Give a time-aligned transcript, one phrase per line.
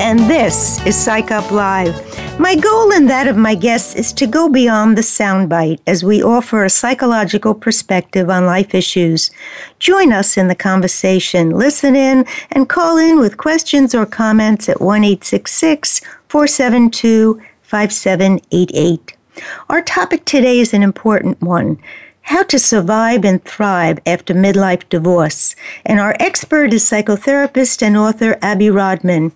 [0.00, 1.94] and this is Psych Up Live.
[2.38, 6.22] My goal and that of my guests is to go beyond the soundbite as we
[6.22, 9.30] offer a psychological perspective on life issues.
[9.78, 11.50] Join us in the conversation.
[11.50, 19.16] Listen in and call in with questions or comments at 1 472 5788.
[19.68, 21.78] Our topic today is an important one
[22.22, 25.54] how to Survive and Thrive After Midlife Divorce.
[25.84, 29.32] And our expert is psychotherapist and author Abby Rodman.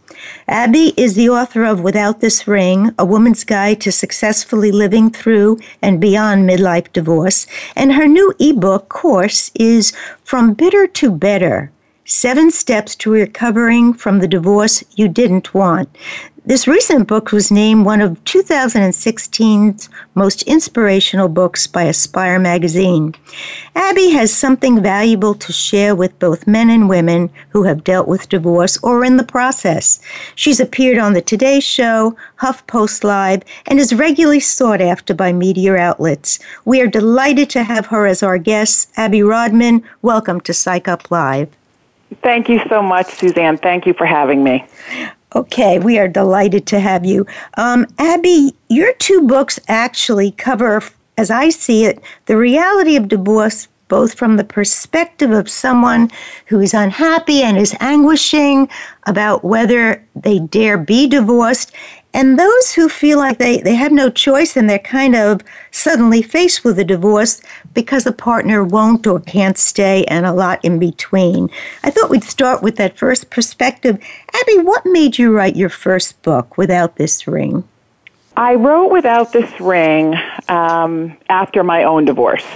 [0.49, 5.59] Abby is the author of Without This Ring, A Woman's Guide to Successfully Living Through
[5.83, 7.47] and Beyond Midlife Divorce.
[7.75, 9.93] And her new ebook course is
[10.25, 11.73] From Bitter to Better
[12.09, 15.89] Seven Steps to Recovering from the Divorce You Didn't Want.
[16.45, 23.17] This recent book was named one of 2016's most inspirational books by Aspire magazine.
[23.75, 28.29] Abby has something valuable to share with both men and women who have dealt with
[28.29, 30.01] divorce or in the process.
[30.37, 35.75] She's appeared on the Today Show, HuffPost Live, and is regularly sought after by media
[35.75, 36.39] outlets.
[36.65, 38.93] We are delighted to have her as our guest.
[38.97, 41.49] Abby Rodman, welcome to Psych Up Live.
[42.23, 43.59] Thank you so much, Suzanne.
[43.59, 44.65] Thank you for having me.
[45.35, 47.27] Okay, we are delighted to have you.
[47.57, 50.83] Um, Abby, your two books actually cover,
[51.19, 56.11] as I see it, the reality of divorce both from the perspective of someone
[56.47, 58.69] who is unhappy and is anguishing
[59.07, 61.73] about whether they dare be divorced,
[62.17, 66.23] and those who feel like they, they have no choice and they're kind of suddenly
[66.23, 67.43] faced with a divorce
[67.75, 71.51] because a partner won't or can't stay, and a lot in between.
[71.83, 74.03] I thought we'd start with that first perspective.
[74.33, 77.65] Abby, what made you write your first book, Without This Ring?
[78.35, 80.15] I wrote Without This Ring
[80.49, 82.47] um, after my own divorce.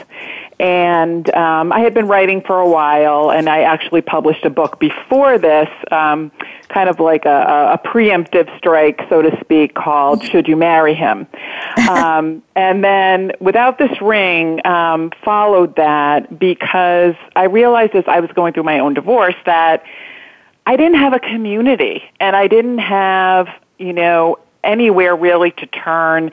[0.60, 4.78] And um, I had been writing for a while, and I actually published a book
[4.78, 6.30] before this, um,
[6.68, 11.26] kind of like a, a preemptive strike, so to speak, called "Should You Marry Him?"
[11.88, 18.30] um, and then, without this ring, um, followed that because I realized as I was
[18.32, 19.82] going through my own divorce that
[20.66, 23.48] I didn't have a community, and I didn't have,
[23.78, 26.32] you know, anywhere really to turn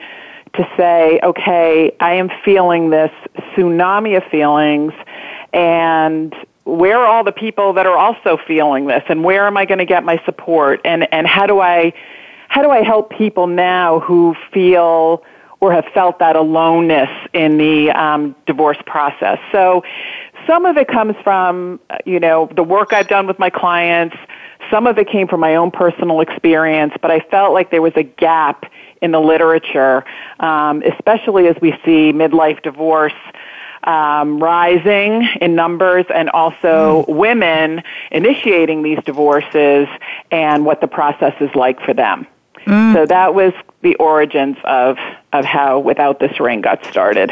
[0.54, 3.12] to say, okay, I am feeling this
[3.58, 4.92] tsunami of feelings
[5.52, 9.64] and where are all the people that are also feeling this and where am I
[9.64, 11.92] going to get my support and, and how do I
[12.48, 15.22] how do I help people now who feel
[15.60, 19.38] or have felt that aloneness in the um, divorce process?
[19.52, 19.82] So
[20.46, 24.16] some of it comes from you know the work I've done with my clients.
[24.70, 27.94] Some of it came from my own personal experience, but I felt like there was
[27.96, 28.70] a gap
[29.00, 30.04] in the literature,
[30.40, 33.12] um, especially as we see midlife divorce
[33.84, 37.16] um, rising in numbers and also mm.
[37.16, 39.88] women initiating these divorces
[40.30, 42.26] and what the process is like for them.
[42.66, 42.92] Mm.
[42.92, 43.52] So that was
[43.82, 44.98] the origins of,
[45.32, 47.30] of how Without This Ring got started.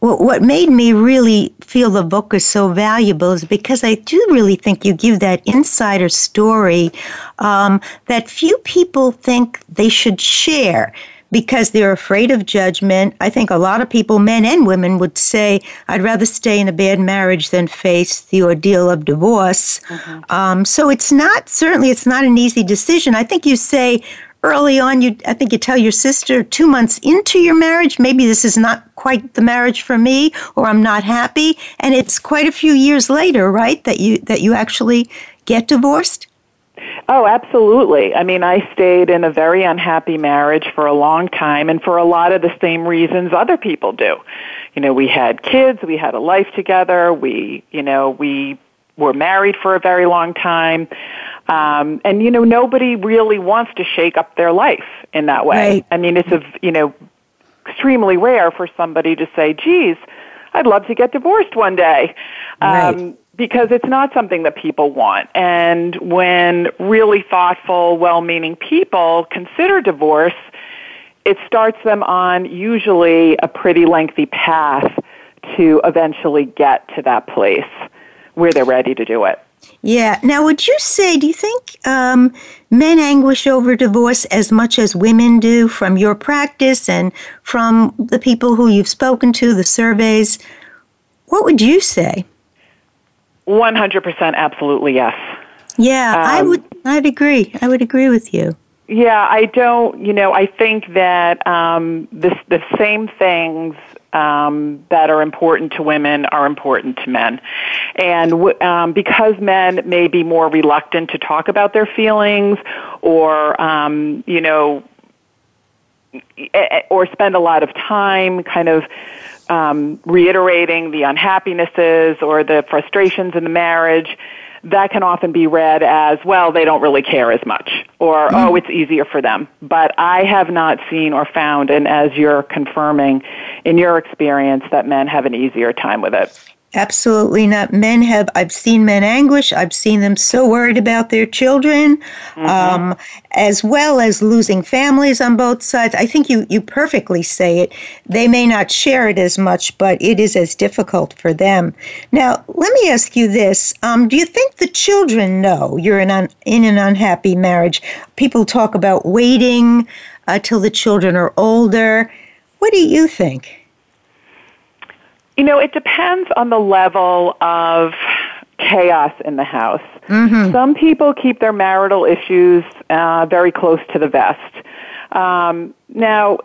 [0.00, 4.56] What made me really feel the book is so valuable is because I do really
[4.56, 6.90] think you give that insider story
[7.38, 10.94] um, that few people think they should share
[11.32, 13.14] because they're afraid of judgment.
[13.20, 16.68] I think a lot of people, men and women, would say, I'd rather stay in
[16.68, 19.80] a bad marriage than face the ordeal of divorce.
[19.80, 20.20] Mm-hmm.
[20.32, 23.14] Um, so it's not, certainly, it's not an easy decision.
[23.14, 24.02] I think you say
[24.42, 28.26] early on, you I think you tell your sister two months into your marriage, maybe
[28.26, 32.46] this is not quite the marriage for me, or I'm not happy, and it's quite
[32.46, 35.08] a few years later, right, that you that you actually
[35.44, 36.26] get divorced.
[37.08, 38.14] Oh, absolutely.
[38.14, 41.96] I mean, I stayed in a very unhappy marriage for a long time and for
[41.96, 44.16] a lot of the same reasons other people do.
[44.74, 48.58] You know, we had kids, we had a life together, we, you know, we
[48.96, 50.86] were married for a very long time.
[51.50, 55.56] Um, and you know, nobody really wants to shake up their life in that way.
[55.56, 55.86] Right.
[55.90, 56.94] I mean, it's a, you know,
[57.66, 59.96] extremely rare for somebody to say, geez,
[60.52, 62.14] I'd love to get divorced one day.
[62.62, 62.94] Right.
[62.94, 65.30] Um, because it's not something that people want.
[65.34, 70.34] And when really thoughtful, well meaning people consider divorce,
[71.24, 74.92] it starts them on usually a pretty lengthy path
[75.56, 77.64] to eventually get to that place
[78.34, 79.38] where they're ready to do it.
[79.82, 80.18] Yeah.
[80.22, 82.32] Now, would you say, do you think um,
[82.70, 87.12] men anguish over divorce as much as women do from your practice and
[87.42, 90.38] from the people who you've spoken to, the surveys?
[91.26, 92.24] What would you say?
[93.46, 95.14] 100% absolutely yes.
[95.76, 96.64] Yeah, I Um, would.
[96.84, 97.54] I'd agree.
[97.62, 98.54] I would agree with you.
[98.88, 103.76] Yeah, I don't, you know, I think that um, this, the same things
[104.12, 107.40] um, that are important to women are important to men.
[107.96, 112.58] And w- um, because men may be more reluctant to talk about their feelings
[113.02, 114.82] or, um, you know,
[116.90, 118.84] or spend a lot of time kind of
[119.48, 124.16] um, reiterating the unhappinesses or the frustrations in the marriage,
[124.64, 128.36] that can often be read as, well, they don't really care as much, or, mm-hmm.
[128.36, 129.48] oh, it's easier for them.
[129.62, 133.22] But I have not seen or found, and as you're confirming
[133.64, 136.38] in your experience, that men have an easier time with it.
[136.72, 137.72] Absolutely not.
[137.72, 139.52] Men have, I've seen men anguish.
[139.52, 142.00] I've seen them so worried about their children,
[142.36, 142.96] um,
[143.32, 145.96] as well as losing families on both sides.
[145.96, 147.72] I think you, you perfectly say it.
[148.06, 151.74] They may not share it as much, but it is as difficult for them.
[152.12, 153.74] Now, let me ask you this.
[153.82, 157.82] Um, do you think the children know you're in, un, in an unhappy marriage?
[158.14, 159.88] People talk about waiting
[160.28, 162.12] uh, till the children are older.
[162.60, 163.59] What do you think?
[165.40, 167.94] You know, it depends on the level of
[168.58, 169.80] chaos in the house.
[170.52, 174.54] Some people keep their marital issues uh, very close to the vest.
[175.12, 176.40] Um, now,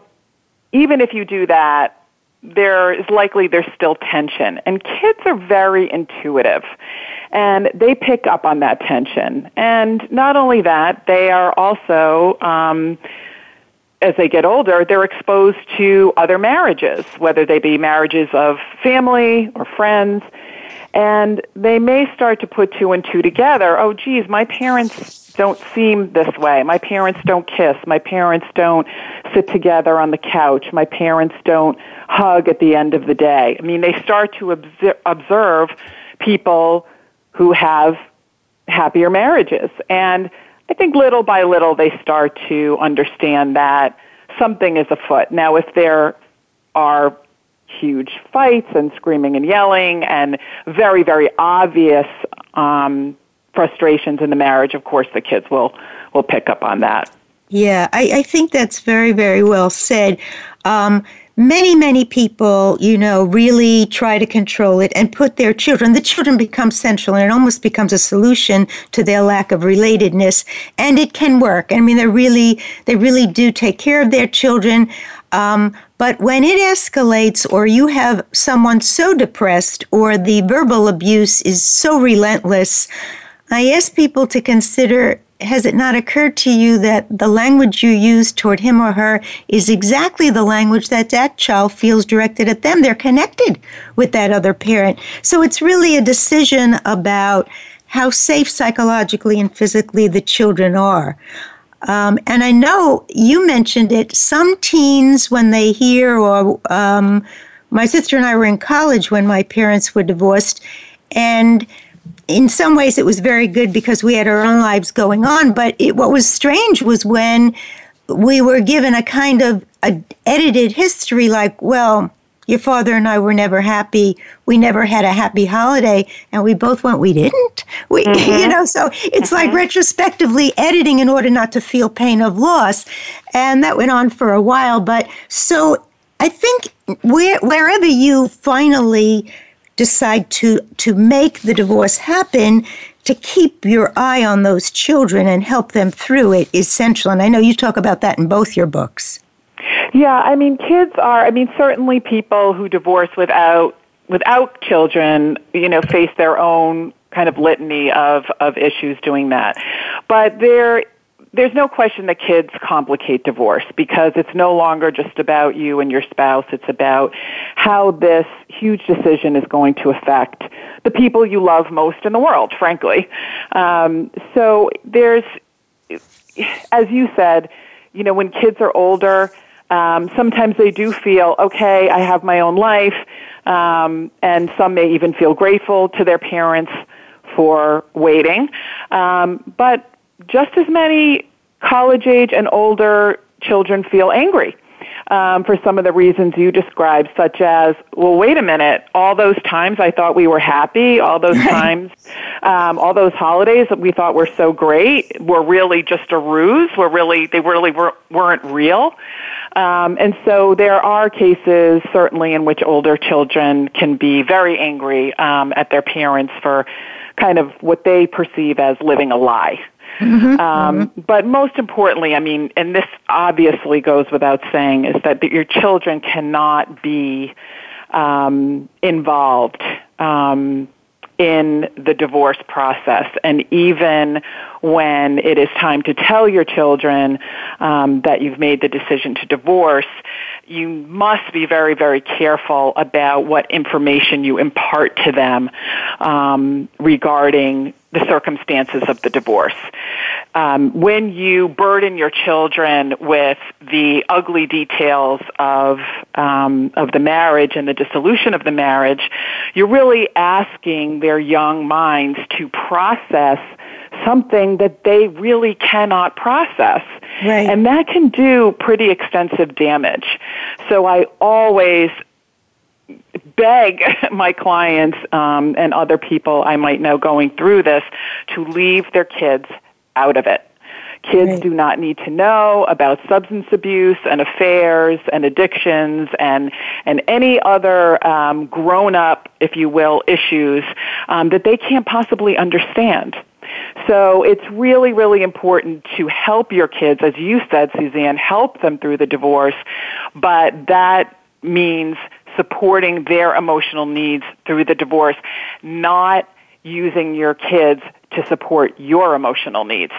[0.71, 2.05] even if you do that,
[2.41, 4.61] there is likely there's still tension.
[4.65, 6.63] And kids are very intuitive.
[7.33, 9.51] And they pick up on that tension.
[9.57, 12.97] And not only that, they are also, um,
[14.01, 19.49] as they get older, they're exposed to other marriages, whether they be marriages of family
[19.55, 20.23] or friends.
[20.93, 23.79] And they may start to put two and two together.
[23.79, 26.63] Oh, geez, my parents don't seem this way.
[26.63, 27.75] My parents don't kiss.
[27.85, 28.87] My parents don't
[29.33, 30.67] sit together on the couch.
[30.71, 31.77] My parents don't
[32.07, 33.57] hug at the end of the day.
[33.59, 35.69] I mean, they start to obser- observe
[36.19, 36.87] people
[37.31, 37.97] who have
[38.67, 39.69] happier marriages.
[39.89, 40.29] And
[40.69, 43.97] I think little by little they start to understand that
[44.39, 45.31] something is afoot.
[45.31, 46.15] Now, if there
[46.73, 47.15] are
[47.67, 52.07] huge fights and screaming and yelling and very, very obvious
[52.53, 53.17] um,
[53.53, 55.77] frustrations in the marriage, of course, the kids will
[56.13, 57.11] will pick up on that.
[57.49, 60.17] Yeah, I, I think that's very, very well said.
[60.63, 61.03] Um,
[61.37, 66.01] many, many people, you know, really try to control it and put their children, the
[66.01, 70.45] children become central and it almost becomes a solution to their lack of relatedness.
[70.77, 71.71] And it can work.
[71.71, 74.89] I mean, they really, they really do take care of their children.
[75.31, 81.41] Um, but when it escalates or you have someone so depressed or the verbal abuse
[81.41, 82.87] is so relentless,
[83.51, 87.89] I ask people to consider has it not occurred to you that the language you
[87.89, 92.61] use toward him or her is exactly the language that that child feels directed at
[92.61, 92.81] them?
[92.81, 93.59] They're connected
[93.95, 94.99] with that other parent.
[95.21, 97.49] So it's really a decision about
[97.87, 101.17] how safe psychologically and physically the children are.
[101.87, 104.15] Um, and I know you mentioned it.
[104.15, 107.25] Some teens, when they hear, or um,
[107.69, 110.63] my sister and I were in college when my parents were divorced,
[111.11, 111.67] and
[112.27, 115.53] in some ways it was very good because we had our own lives going on.
[115.53, 117.55] But it, what was strange was when
[118.07, 122.11] we were given a kind of a edited history, like, well,
[122.47, 124.17] your father and I were never happy.
[124.45, 126.99] We never had a happy holiday, and we both went.
[126.99, 127.63] We didn't.
[127.89, 128.49] We, you mm-hmm.
[128.49, 129.57] know, so it's like mm-hmm.
[129.57, 132.85] retrospectively editing in order not to feel pain of loss,
[133.33, 134.79] and that went on for a while.
[134.79, 135.85] But so
[136.19, 136.67] I think
[137.03, 139.31] where, wherever you finally
[139.75, 142.65] decide to to make the divorce happen,
[143.03, 147.21] to keep your eye on those children and help them through it is central And
[147.21, 149.19] I know you talk about that in both your books.
[149.93, 153.75] Yeah, I mean, kids are, I mean, certainly people who divorce without
[154.07, 159.57] without children, you know, face their own kind of litany of, of issues doing that.
[160.07, 160.83] But there
[161.35, 165.91] there's no question that kids complicate divorce because it's no longer just about you and
[165.91, 166.45] your spouse.
[166.51, 167.13] It's about
[167.55, 170.43] how this huge decision is going to affect
[170.83, 173.09] the people you love most in the world, frankly.
[173.51, 175.23] Um, so there's,
[176.71, 177.49] as you said,
[177.93, 179.31] you know, when kids are older,
[179.69, 182.95] um, sometimes they do feel, okay, I have my own life,
[183.45, 186.71] um, and some may even feel grateful to their parents
[187.35, 188.49] for waiting.
[188.91, 189.94] Um, but
[190.27, 191.27] just as many
[191.59, 194.55] college age and older children feel angry
[195.07, 199.15] um, for some of the reasons you described, such as, well, wait a minute, all
[199.15, 201.91] those times I thought we were happy, all those times,
[202.43, 206.71] um, all those holidays that we thought were so great were really just a ruse,
[206.77, 208.95] were really, they really were, weren't real.
[209.55, 215.13] Um, and so there are cases, certainly, in which older children can be very angry
[215.13, 216.65] um, at their parents for
[217.15, 219.59] kind of what they perceive as living a lie.
[219.99, 221.01] Mm-hmm, um, mm-hmm.
[221.01, 226.01] But most importantly, I mean, and this obviously goes without saying, is that your children
[226.01, 227.33] cannot be
[227.91, 229.63] um, involved
[229.99, 230.67] um,
[231.17, 233.09] in the divorce process.
[233.23, 234.21] And even
[234.61, 237.19] when it is time to tell your children
[237.59, 239.85] um, that you've made the decision to divorce,
[240.47, 245.49] you must be very, very careful about what information you impart to them
[245.99, 249.55] um, regarding the circumstances of the divorce.
[250.35, 255.79] Um, when you burden your children with the ugly details of
[256.13, 259.09] um, of the marriage and the dissolution of the marriage,
[259.53, 263.39] you're really asking their young minds to process
[264.03, 266.83] something that they really cannot process.
[267.23, 267.49] Right.
[267.49, 270.19] And that can do pretty extensive damage.
[270.67, 271.89] So I always
[273.35, 277.83] beg my clients um, and other people I might know going through this
[278.33, 279.45] to leave their kids
[279.95, 280.41] out of it.
[281.03, 281.41] Kids right.
[281.41, 286.51] do not need to know about substance abuse and affairs and addictions and
[286.85, 290.63] and any other um, grown up, if you will, issues
[291.07, 293.15] um, that they can't possibly understand.
[293.87, 298.79] So it's really, really important to help your kids, as you said, Suzanne, help them
[298.79, 299.55] through the divorce,
[300.15, 301.97] but that means
[302.35, 305.15] supporting their emotional needs through the divorce,
[305.63, 306.27] not
[306.63, 309.93] using your kids to support your emotional needs.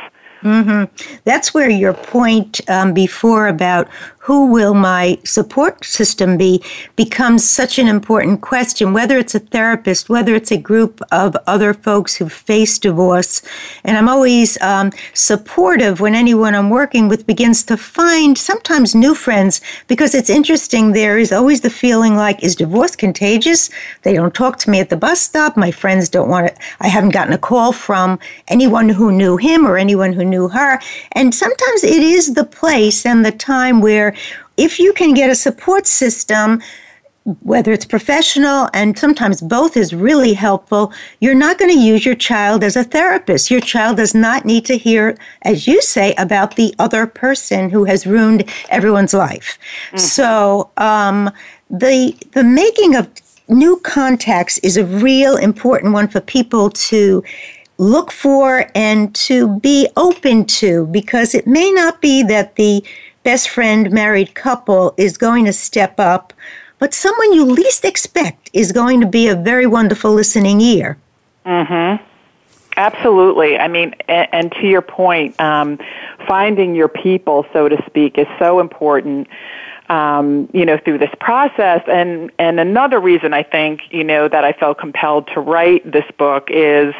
[0.46, 1.18] Mm-hmm.
[1.24, 3.88] That's where your point um, before about
[4.26, 6.60] who will my support system be
[6.96, 11.72] becomes such an important question, whether it's a therapist, whether it's a group of other
[11.72, 13.40] folks who face divorce.
[13.84, 19.14] And I'm always um, supportive when anyone I'm working with begins to find sometimes new
[19.14, 20.90] friends because it's interesting.
[20.90, 23.70] There is always the feeling like, is divorce contagious?
[24.02, 25.56] They don't talk to me at the bus stop.
[25.56, 26.58] My friends don't want it.
[26.80, 30.80] I haven't gotten a call from anyone who knew him or anyone who knew her.
[31.12, 34.14] And sometimes it is the place and the time where
[34.56, 36.62] if you can get a support system,
[37.40, 42.14] whether it's professional and sometimes both is really helpful, you're not going to use your
[42.14, 43.50] child as a therapist.
[43.50, 47.84] Your child does not need to hear, as you say, about the other person who
[47.84, 49.58] has ruined everyone's life.
[49.88, 49.98] Mm-hmm.
[49.98, 51.30] So um,
[51.68, 53.10] the the making of
[53.48, 57.24] new contacts is a real important one for people to
[57.78, 62.84] look for and to be open to because it may not be that the
[63.22, 66.32] best friend married couple is going to step up,
[66.78, 70.98] but someone you least expect is going to be a very wonderful listening ear.
[71.44, 72.02] Mm-hmm.
[72.76, 73.58] Absolutely.
[73.58, 75.78] I mean, and, and to your point, um,
[76.28, 79.28] finding your people, so to speak, is so important.
[79.88, 84.44] Um, you know, through this process, and and another reason I think you know that
[84.44, 86.92] I felt compelled to write this book is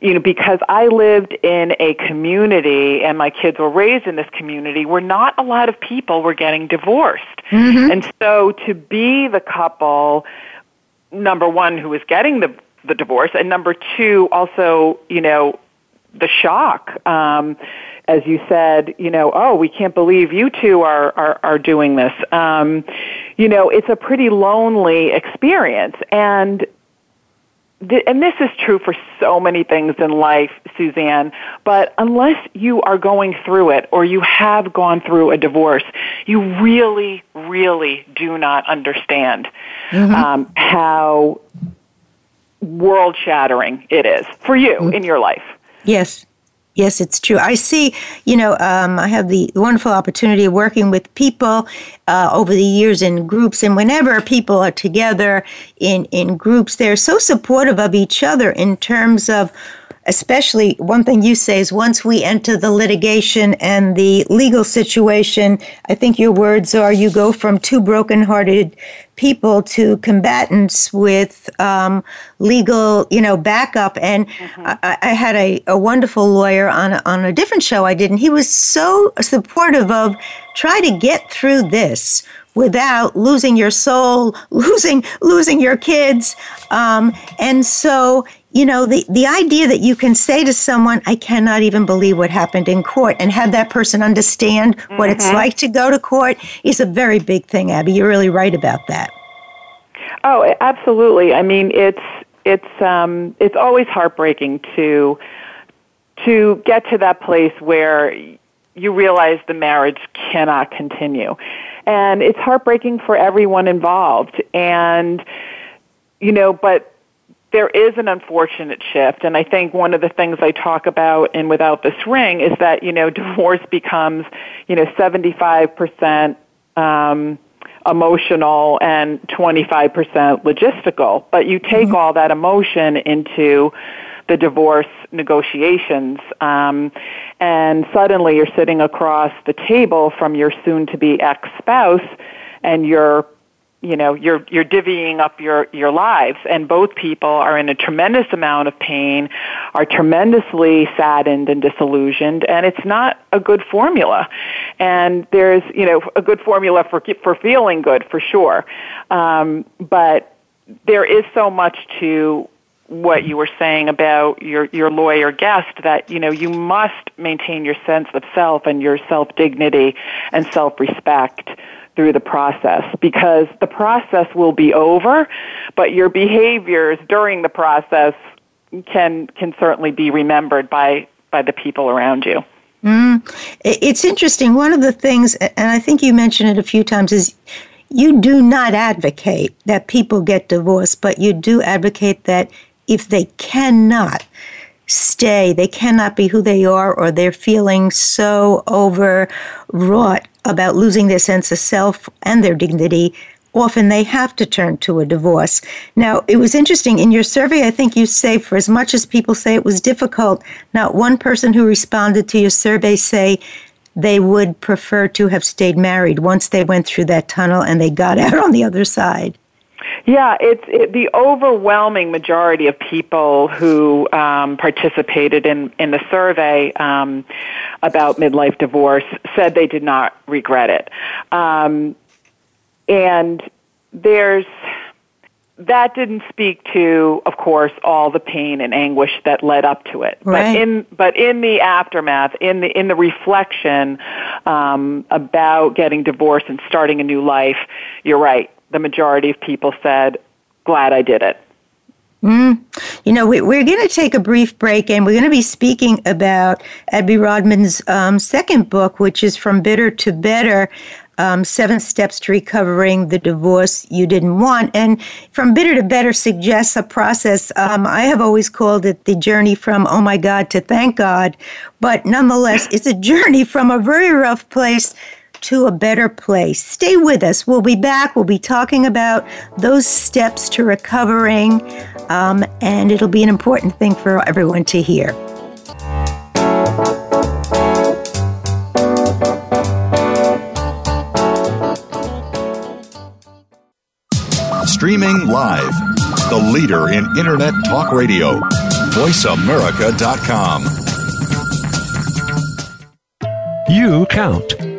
[0.00, 4.28] you know, because I lived in a community and my kids were raised in this
[4.32, 7.24] community where not a lot of people were getting divorced.
[7.50, 7.90] Mm-hmm.
[7.90, 10.26] And so to be the couple,
[11.10, 15.58] number one, who was getting the, the divorce, and number two, also, you know,
[16.14, 17.04] the shock.
[17.06, 17.56] Um,
[18.08, 21.96] as you said, you know, oh, we can't believe you two are are, are doing
[21.96, 22.12] this.
[22.30, 22.84] Um,
[23.36, 26.64] you know, it's a pretty lonely experience, and
[27.80, 31.32] and this is true for so many things in life, Suzanne,
[31.64, 35.84] but unless you are going through it or you have gone through a divorce,
[36.24, 39.48] you really, really do not understand
[39.90, 40.14] mm-hmm.
[40.14, 41.40] um, how
[42.60, 44.94] world shattering it is for you mm-hmm.
[44.94, 45.44] in your life.
[45.84, 46.24] Yes.
[46.76, 47.38] Yes, it's true.
[47.38, 47.94] I see,
[48.26, 51.66] you know, um, I have the wonderful opportunity of working with people
[52.06, 53.62] uh, over the years in groups.
[53.62, 55.42] And whenever people are together
[55.78, 59.50] in, in groups, they're so supportive of each other in terms of
[60.06, 65.58] especially one thing you say is once we enter the litigation and the legal situation,
[65.88, 68.76] I think your words are you go from two broken-hearted
[69.16, 72.04] people to combatants with um,
[72.38, 73.98] legal, you know, backup.
[74.00, 74.62] And mm-hmm.
[74.66, 78.10] I, I, had a, a wonderful lawyer on a, on a different show I did,
[78.10, 80.14] and he was so supportive of
[80.54, 82.22] try to get through this
[82.54, 86.36] without losing your soul, losing losing your kids,
[86.70, 91.14] um, and so you know, the, the idea that you can say to someone, I
[91.14, 94.96] cannot even believe what happened in court, and have that person understand mm-hmm.
[94.96, 95.34] what it's mm-hmm.
[95.34, 97.92] like to go to court is a very big thing, Abby.
[97.92, 99.10] You're really right about that.
[100.24, 101.34] Oh, absolutely.
[101.34, 102.00] I mean, it's
[102.46, 105.18] it's um, it's always heartbreaking to
[106.24, 108.14] to get to that place where
[108.74, 111.36] you realize the marriage cannot continue,
[111.84, 114.42] and it's heartbreaking for everyone involved.
[114.54, 115.22] And
[116.20, 116.95] you know, but
[117.56, 121.34] there is an unfortunate shift and i think one of the things i talk about
[121.34, 124.26] in without this ring is that you know divorce becomes
[124.68, 126.36] you know 75%
[126.76, 127.38] um
[127.88, 131.94] emotional and 25% logistical but you take mm-hmm.
[131.94, 133.72] all that emotion into
[134.28, 136.92] the divorce negotiations um,
[137.40, 142.06] and suddenly you're sitting across the table from your soon to be ex spouse
[142.62, 143.24] and you're
[143.82, 146.38] you know you're you're divvying up your your lives.
[146.48, 149.28] And both people are in a tremendous amount of pain
[149.74, 154.28] are tremendously saddened and disillusioned and it's not a good formula.
[154.78, 158.64] And there's you know a good formula for for feeling good for sure.
[159.10, 160.34] Um, but
[160.86, 162.48] there is so much to
[162.88, 167.64] what you were saying about your your lawyer guest that you know you must maintain
[167.64, 169.96] your sense of self and your self dignity
[170.32, 171.50] and self respect
[171.96, 175.28] through the process because the process will be over,
[175.74, 178.14] but your behaviors during the process
[178.84, 182.44] can can certainly be remembered by by the people around you.
[182.84, 183.22] Mm.
[183.64, 184.54] It's interesting.
[184.54, 187.34] One of the things, and I think you mentioned it a few times, is
[187.88, 192.50] you do not advocate that people get divorced, but you do advocate that
[192.86, 194.24] if they cannot
[194.86, 201.18] stay, they cannot be who they are, or they're feeling so overwrought about losing their
[201.18, 203.14] sense of self and their dignity,
[203.54, 205.60] often they have to turn to a divorce.
[205.94, 209.06] Now, it was interesting in your survey, I think you say for as much as
[209.06, 210.42] people say it was difficult,
[210.74, 213.38] not one person who responded to your survey say
[213.94, 217.90] they would prefer to have stayed married once they went through that tunnel and they
[217.90, 219.38] got out on the other side.
[220.06, 226.72] Yeah, it's it, the overwhelming majority of people who um, participated in in the survey
[226.74, 227.24] um,
[227.82, 230.90] about midlife divorce said they did not regret it,
[231.32, 231.96] um,
[232.88, 233.42] and
[233.92, 234.46] there's
[235.58, 240.02] that didn't speak to, of course, all the pain and anguish that led up to
[240.02, 240.18] it.
[240.22, 240.52] Right.
[240.54, 243.98] But in but in the aftermath, in the in the reflection
[244.44, 247.58] um, about getting divorced and starting a new life,
[248.04, 250.18] you're right the majority of people said,
[250.64, 251.40] glad I did it.
[252.22, 252.60] Mm.
[253.04, 255.42] You know, we, are going to take a brief break and we're going to be
[255.42, 260.68] speaking about Abby Rodman's um, second book, which is From Bitter to Better
[261.18, 264.74] um, Seven Steps to Recovering the Divorce You Didn't Want.
[264.74, 265.00] And
[265.30, 267.52] From Bitter to Better suggests a process.
[267.56, 271.36] Um, I have always called it the journey from oh my God to thank God.
[271.80, 274.94] But nonetheless, it's a journey from a very rough place
[275.46, 276.62] to a better place.
[276.62, 277.46] Stay with us.
[277.46, 278.16] We'll be back.
[278.16, 279.24] We'll be talking about
[279.58, 281.62] those steps to recovering,
[282.08, 285.12] um, and it'll be an important thing for everyone to hear.
[294.66, 295.72] Streaming live,
[296.28, 298.40] the leader in Internet Talk Radio,
[298.90, 300.64] VoiceAmerica.com.
[303.68, 304.75] You count.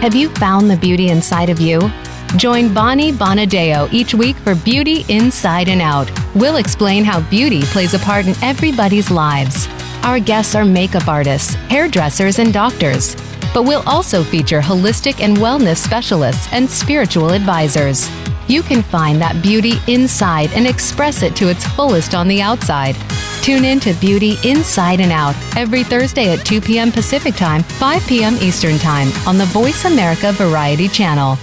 [0.00, 1.80] Have you found the beauty inside of you?
[2.36, 6.10] Join Bonnie Bonadeo each week for Beauty Inside and Out.
[6.34, 9.66] We'll explain how beauty plays a part in everybody's lives.
[10.04, 13.16] Our guests are makeup artists, hairdressers, and doctors.
[13.52, 18.08] But we'll also feature holistic and wellness specialists and spiritual advisors.
[18.46, 22.94] You can find that beauty inside and express it to its fullest on the outside.
[23.48, 26.92] Tune in to Beauty Inside and Out every Thursday at 2 p.m.
[26.92, 28.34] Pacific Time, 5 p.m.
[28.42, 31.38] Eastern Time on the Voice America Variety Channel.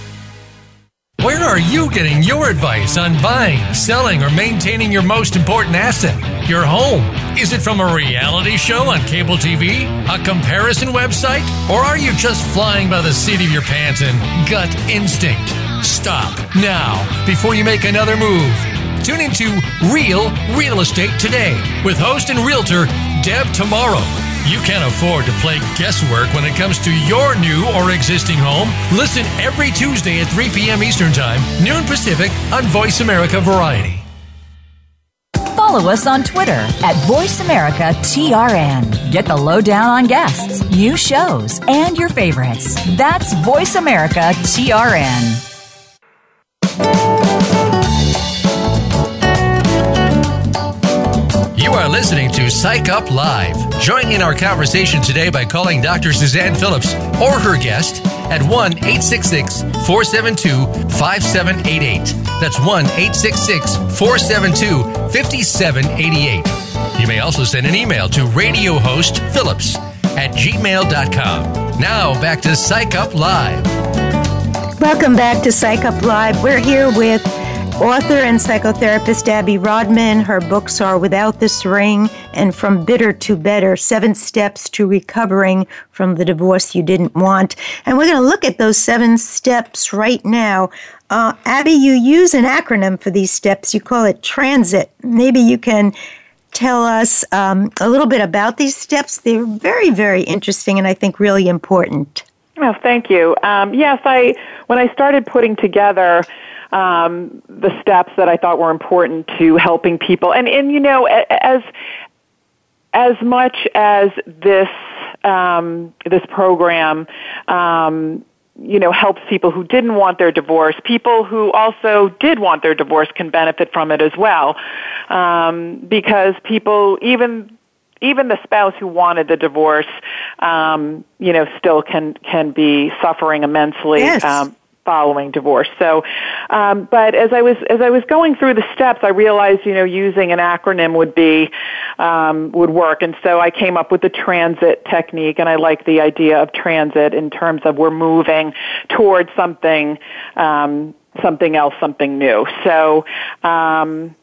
[1.22, 6.16] Where are you getting your advice on buying, selling, or maintaining your most important asset,
[6.48, 7.02] your home?
[7.36, 12.12] Is it from a reality show on cable TV, a comparison website, or are you
[12.12, 15.50] just flying by the seat of your pants and gut instinct?
[15.84, 18.75] Stop now before you make another move.
[19.06, 19.60] Tune into
[19.94, 22.86] Real Real Estate today with host and realtor
[23.22, 24.02] Deb Tomorrow
[24.48, 28.68] you can't afford to play guesswork when it comes to your new or existing home.
[28.96, 30.84] Listen every Tuesday at 3 p.m.
[30.84, 33.98] Eastern Time, noon Pacific on Voice America Variety.
[35.56, 39.10] Follow us on Twitter at VoiceAmericaTRN.
[39.10, 42.76] Get the lowdown on guests, new shows, and your favorites.
[42.96, 43.74] That's Voice
[51.66, 53.56] You are listening to Psych Up Live.
[53.80, 56.12] Join in our conversation today by calling Dr.
[56.12, 60.64] Suzanne Phillips or her guest at 1 866 472
[60.96, 62.14] 5788.
[62.40, 67.00] That's 1 866 472 5788.
[67.00, 69.74] You may also send an email to radiohostphillips
[70.16, 71.80] at gmail.com.
[71.80, 73.66] Now back to Psych Up Live.
[74.80, 76.40] Welcome back to Psych Up Live.
[76.44, 77.26] We're here with
[77.80, 80.20] Author and psychotherapist Abby Rodman.
[80.20, 85.66] Her books are Without This Ring and From Bitter to Better Seven Steps to Recovering
[85.90, 87.54] from the Divorce You Didn't Want.
[87.84, 90.70] And we're going to look at those seven steps right now.
[91.10, 93.74] Uh, Abby, you use an acronym for these steps.
[93.74, 94.90] You call it TRANSIT.
[95.02, 95.92] Maybe you can
[96.52, 99.18] tell us um, a little bit about these steps.
[99.18, 102.22] They're very, very interesting and I think really important.
[102.58, 103.36] Oh, thank you.
[103.42, 104.34] Um, yes, I
[104.66, 106.24] when I started putting together
[106.72, 110.32] um, the steps that I thought were important to helping people.
[110.32, 111.62] And and you know, as
[112.94, 114.68] as much as this
[115.24, 117.06] um, this program.
[117.48, 118.24] Um,
[118.58, 120.74] you know, helps people who didn't want their divorce.
[120.84, 124.56] People who also did want their divorce can benefit from it as well,
[125.10, 127.55] um, because people, even
[128.00, 129.86] even the spouse who wanted the divorce,
[130.38, 134.00] um, you know, still can can be suffering immensely.
[134.00, 134.24] Yes.
[134.24, 134.56] Um,
[134.86, 135.68] following divorce.
[135.78, 136.04] So,
[136.48, 139.74] um, but as I was as I was going through the steps, I realized you
[139.74, 141.50] know using an acronym would be
[141.98, 145.84] um, would work, and so I came up with the transit technique, and I like
[145.84, 148.54] the idea of transit in terms of we're moving
[148.88, 149.98] towards something
[150.36, 152.46] um, something else, something new.
[152.64, 153.04] So.
[153.42, 154.14] Um,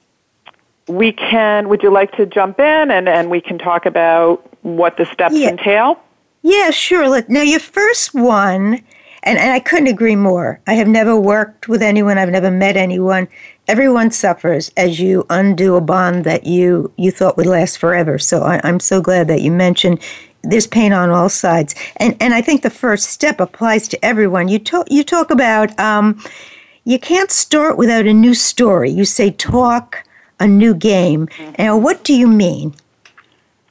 [0.88, 4.98] we can, would you like to jump in and, and we can talk about what
[4.98, 5.50] the steps yeah.
[5.50, 6.00] entail?
[6.41, 7.08] Yeah, sure.
[7.10, 8.84] Look, Now, your first one
[9.24, 10.60] and, and I couldn't agree more.
[10.67, 13.28] I have never worked with anyone, I've never met anyone.
[13.67, 18.19] Everyone suffers as you undo a bond that you, you thought would last forever.
[18.19, 20.02] So I, I'm so glad that you mentioned
[20.43, 21.74] there's pain on all sides.
[21.98, 24.50] And, and I think the first step applies to everyone.
[24.50, 26.22] You talk, you talk about um,
[26.84, 28.91] you can't start without a new story.
[28.91, 30.04] You say talk
[30.44, 31.28] a new game.
[31.28, 31.82] Mm-hmm.
[31.82, 32.76] What do you mean?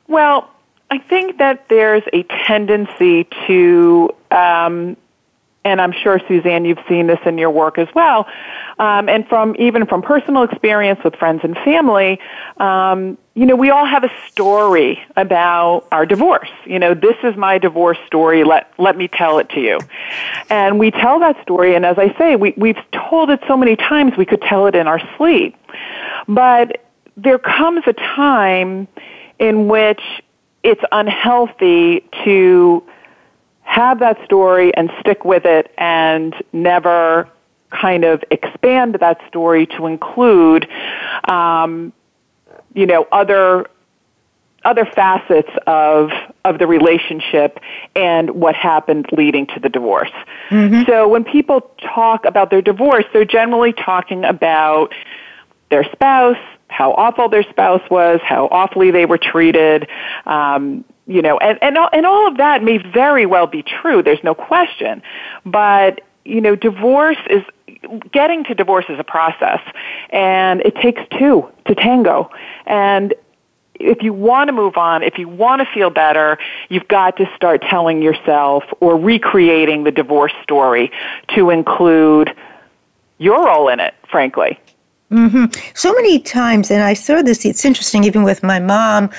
[0.09, 0.51] Well,
[0.91, 4.97] I think that there's a tendency to um,
[5.65, 8.27] and I'm sure Suzanne, you've seen this in your work as well,
[8.79, 12.19] um, and from even from personal experience with friends and family.
[12.57, 16.51] Um, you know, we all have a story about our divorce.
[16.67, 18.45] You know, this is my divorce story.
[18.45, 19.79] Let let me tell it to you.
[20.51, 23.77] And we tell that story, and as I say, we we've told it so many
[23.77, 25.57] times we could tell it in our sleep.
[26.29, 26.85] But
[27.17, 28.89] there comes a time
[29.39, 30.01] in which
[30.63, 32.83] it's unhealthy to
[33.73, 37.27] have that story and stick with it and never
[37.71, 40.69] kind of expand that story to include,
[41.27, 41.91] um,
[42.75, 43.67] you know, other
[44.65, 46.11] other facets of
[46.45, 47.59] of the relationship
[47.97, 50.13] and what happened leading to the divorce.
[50.51, 50.83] Mm-hmm.
[50.87, 54.93] So when people talk about their divorce, they're generally talking about
[55.71, 56.37] their spouse,
[56.69, 59.89] how awful their spouse was, how awfully they were treated,
[60.27, 64.03] um, you know, and, and, and all of that may very well be true.
[64.03, 65.03] There's no question.
[65.45, 67.43] But, you know, divorce is,
[68.13, 69.61] getting to divorce is a process
[70.11, 72.31] and it takes two to tango.
[72.67, 73.15] And
[73.75, 76.39] if you want to move on, if you want to feel better,
[76.69, 80.93] you've got to start telling yourself or recreating the divorce story
[81.35, 82.33] to include
[83.19, 84.61] your role in it, frankly.
[85.13, 85.45] Mm-hmm.
[85.75, 87.45] So many times, and I saw this.
[87.45, 89.11] It's interesting, even with my mom,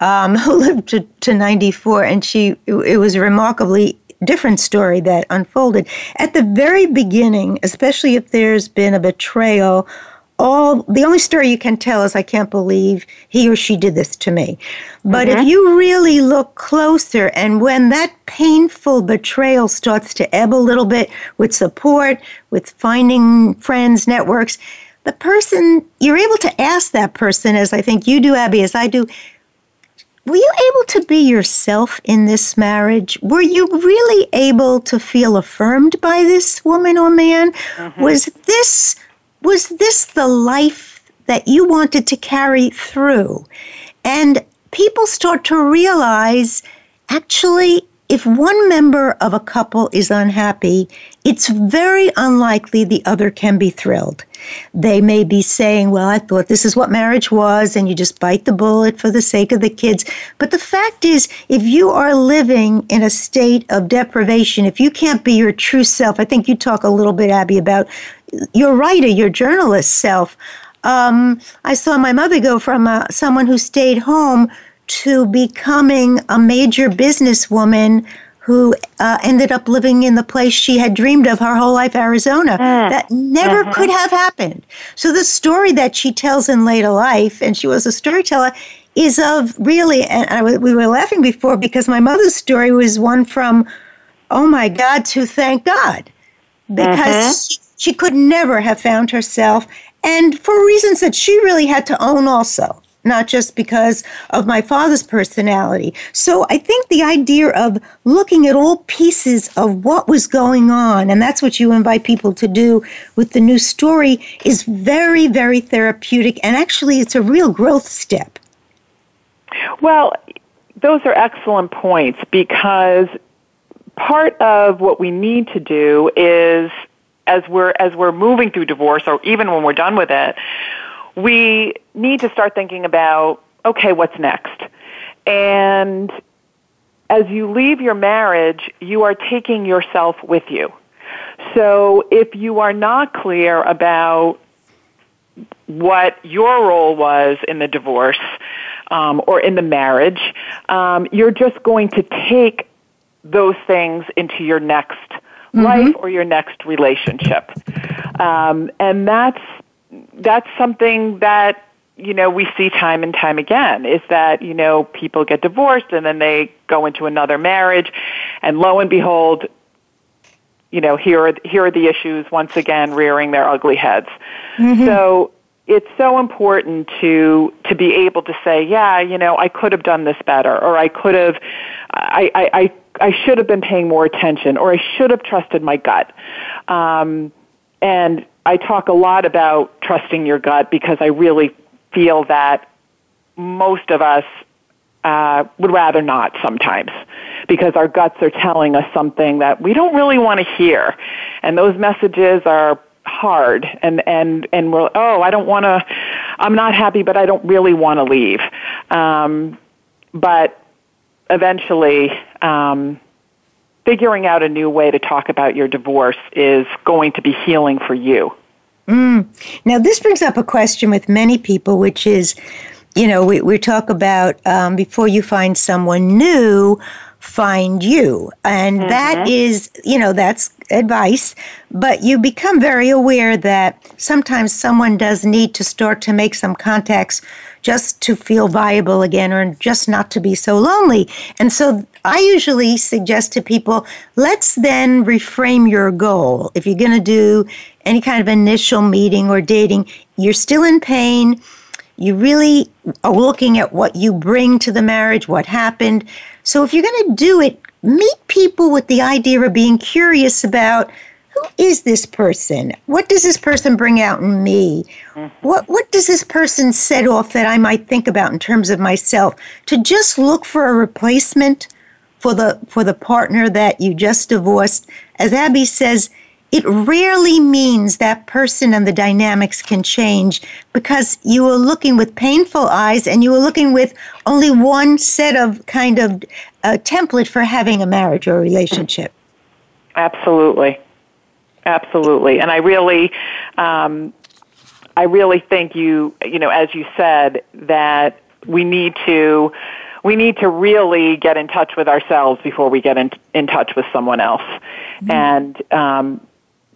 [0.00, 5.26] um, who lived to, to 94, and she it was a remarkably different story that
[5.30, 5.86] unfolded
[6.16, 9.86] at the very beginning, especially if there's been a betrayal.
[10.38, 13.94] All the only story you can tell is I can't believe he or she did
[13.94, 14.58] this to me.
[15.04, 15.38] But mm-hmm.
[15.38, 20.86] if you really look closer, and when that painful betrayal starts to ebb a little
[20.86, 22.18] bit with support,
[22.50, 24.58] with finding friends, networks,
[25.04, 28.74] the person, you're able to ask that person, as I think you do, Abby, as
[28.74, 29.06] I do,
[30.24, 33.18] were you able to be yourself in this marriage?
[33.22, 37.52] Were you really able to feel affirmed by this woman or man?
[37.76, 38.00] Mm-hmm.
[38.00, 38.96] Was this
[39.42, 43.44] was this the life that you wanted to carry through?
[44.04, 46.62] And people start to realize
[47.08, 47.82] actually
[48.12, 50.86] if one member of a couple is unhappy,
[51.24, 54.26] it's very unlikely the other can be thrilled.
[54.74, 58.20] They may be saying, Well, I thought this is what marriage was, and you just
[58.20, 60.04] bite the bullet for the sake of the kids.
[60.36, 64.90] But the fact is, if you are living in a state of deprivation, if you
[64.90, 67.88] can't be your true self, I think you talk a little bit, Abby, about
[68.52, 70.36] your writer, your journalist self.
[70.84, 74.50] Um, I saw my mother go from uh, someone who stayed home
[74.86, 78.06] to becoming a major businesswoman
[78.38, 81.94] who uh, ended up living in the place she had dreamed of her whole life,
[81.94, 82.58] Arizona.
[82.58, 82.90] Mm.
[82.90, 83.72] That never uh-huh.
[83.72, 84.66] could have happened.
[84.96, 88.50] So the story that she tells in later life, and she was a storyteller,
[88.96, 93.24] is of really, and I, we were laughing before because my mother's story was one
[93.24, 93.64] from,
[94.30, 96.10] oh my God, to thank God,
[96.68, 97.32] because uh-huh.
[97.32, 99.68] she, she could never have found herself,
[100.02, 104.62] and for reasons that she really had to own also not just because of my
[104.62, 105.94] father's personality.
[106.12, 111.10] So I think the idea of looking at all pieces of what was going on,
[111.10, 112.82] and that's what you invite people to do
[113.16, 116.38] with the new story, is very, very therapeutic.
[116.44, 118.38] And actually, it's a real growth step.
[119.80, 120.12] Well,
[120.76, 123.08] those are excellent points because
[123.96, 126.70] part of what we need to do is
[127.26, 130.34] as we're as we're moving through divorce or even when we're done with it
[131.14, 134.60] we need to start thinking about okay, what's next?
[135.26, 136.10] And
[137.08, 140.72] as you leave your marriage, you are taking yourself with you.
[141.54, 144.40] So if you are not clear about
[145.66, 148.18] what your role was in the divorce
[148.90, 150.20] um, or in the marriage,
[150.68, 152.68] um, you're just going to take
[153.24, 155.62] those things into your next mm-hmm.
[155.62, 157.50] life or your next relationship.
[158.20, 159.40] Um, and that's
[160.22, 161.64] that's something that
[161.96, 165.92] you know we see time and time again is that you know people get divorced
[165.92, 167.92] and then they go into another marriage.
[168.40, 169.46] And lo and behold
[170.70, 174.08] you know here are here are the issues once again rearing their ugly heads.
[174.56, 174.86] Mm-hmm.
[174.86, 175.32] so
[175.66, 179.82] it's so important to to be able to say yeah you know I could have
[179.82, 181.36] done this better or I could have
[181.92, 185.62] I I I, I should have been paying more attention or I should have trusted
[185.62, 186.12] my gut.
[186.68, 187.32] Um
[187.82, 191.54] and I talk a lot about trusting your gut because I really
[191.92, 192.68] feel that
[193.36, 194.24] most of us
[195.04, 196.90] uh, would rather not sometimes
[197.48, 200.96] because our guts are telling us something that we don't really want to hear.
[201.42, 205.84] And those messages are hard and and and we're oh I don't want to
[206.38, 208.38] I'm not happy but I don't really want to leave
[208.90, 209.58] um,
[210.14, 210.64] but
[211.28, 213.00] eventually um,
[213.84, 217.78] figuring out a new way to talk about your divorce is going to be healing
[217.78, 218.34] for you.
[218.88, 219.26] Mm.
[219.64, 222.34] Now, this brings up a question with many people, which is,
[222.94, 226.78] you know, we, we talk about um, before you find someone new,
[227.22, 228.32] find you.
[228.44, 228.88] And mm-hmm.
[228.88, 231.36] that is, you know, that's advice.
[231.70, 236.56] But you become very aware that sometimes someone does need to start to make some
[236.56, 237.22] contacts
[237.62, 241.08] just to feel viable again or just not to be so lonely.
[241.38, 246.50] And so I usually suggest to people let's then reframe your goal.
[246.56, 247.46] If you're going to do
[247.84, 251.40] any kind of initial meeting or dating, you're still in pain.
[251.98, 252.68] You really
[253.04, 256.04] are looking at what you bring to the marriage, what happened.
[256.44, 260.44] So if you're going to do it, meet people with the idea of being curious
[260.44, 260.90] about
[261.34, 262.72] who is this person?
[262.86, 264.84] What does this person bring out in me?
[265.14, 265.46] Mm-hmm.
[265.46, 268.78] What what does this person set off that I might think about in terms of
[268.78, 269.34] myself?
[269.66, 271.68] To just look for a replacement
[272.18, 276.10] for the for the partner that you just divorced, as Abby says,
[276.52, 280.42] it rarely means that person and the dynamics can change
[280.74, 283.94] because you were looking with painful eyes and you were looking with
[284.26, 286.22] only one set of kind of
[286.64, 289.12] a uh, template for having a marriage or a relationship.
[289.96, 290.78] Absolutely.
[291.64, 293.12] Absolutely, and I really,
[293.56, 294.12] um,
[294.96, 299.52] I really think you, you know, as you said, that we need to,
[300.02, 303.76] we need to really get in touch with ourselves before we get in, in touch
[303.76, 305.10] with someone else, mm-hmm.
[305.10, 305.72] and.
[305.72, 306.20] Um,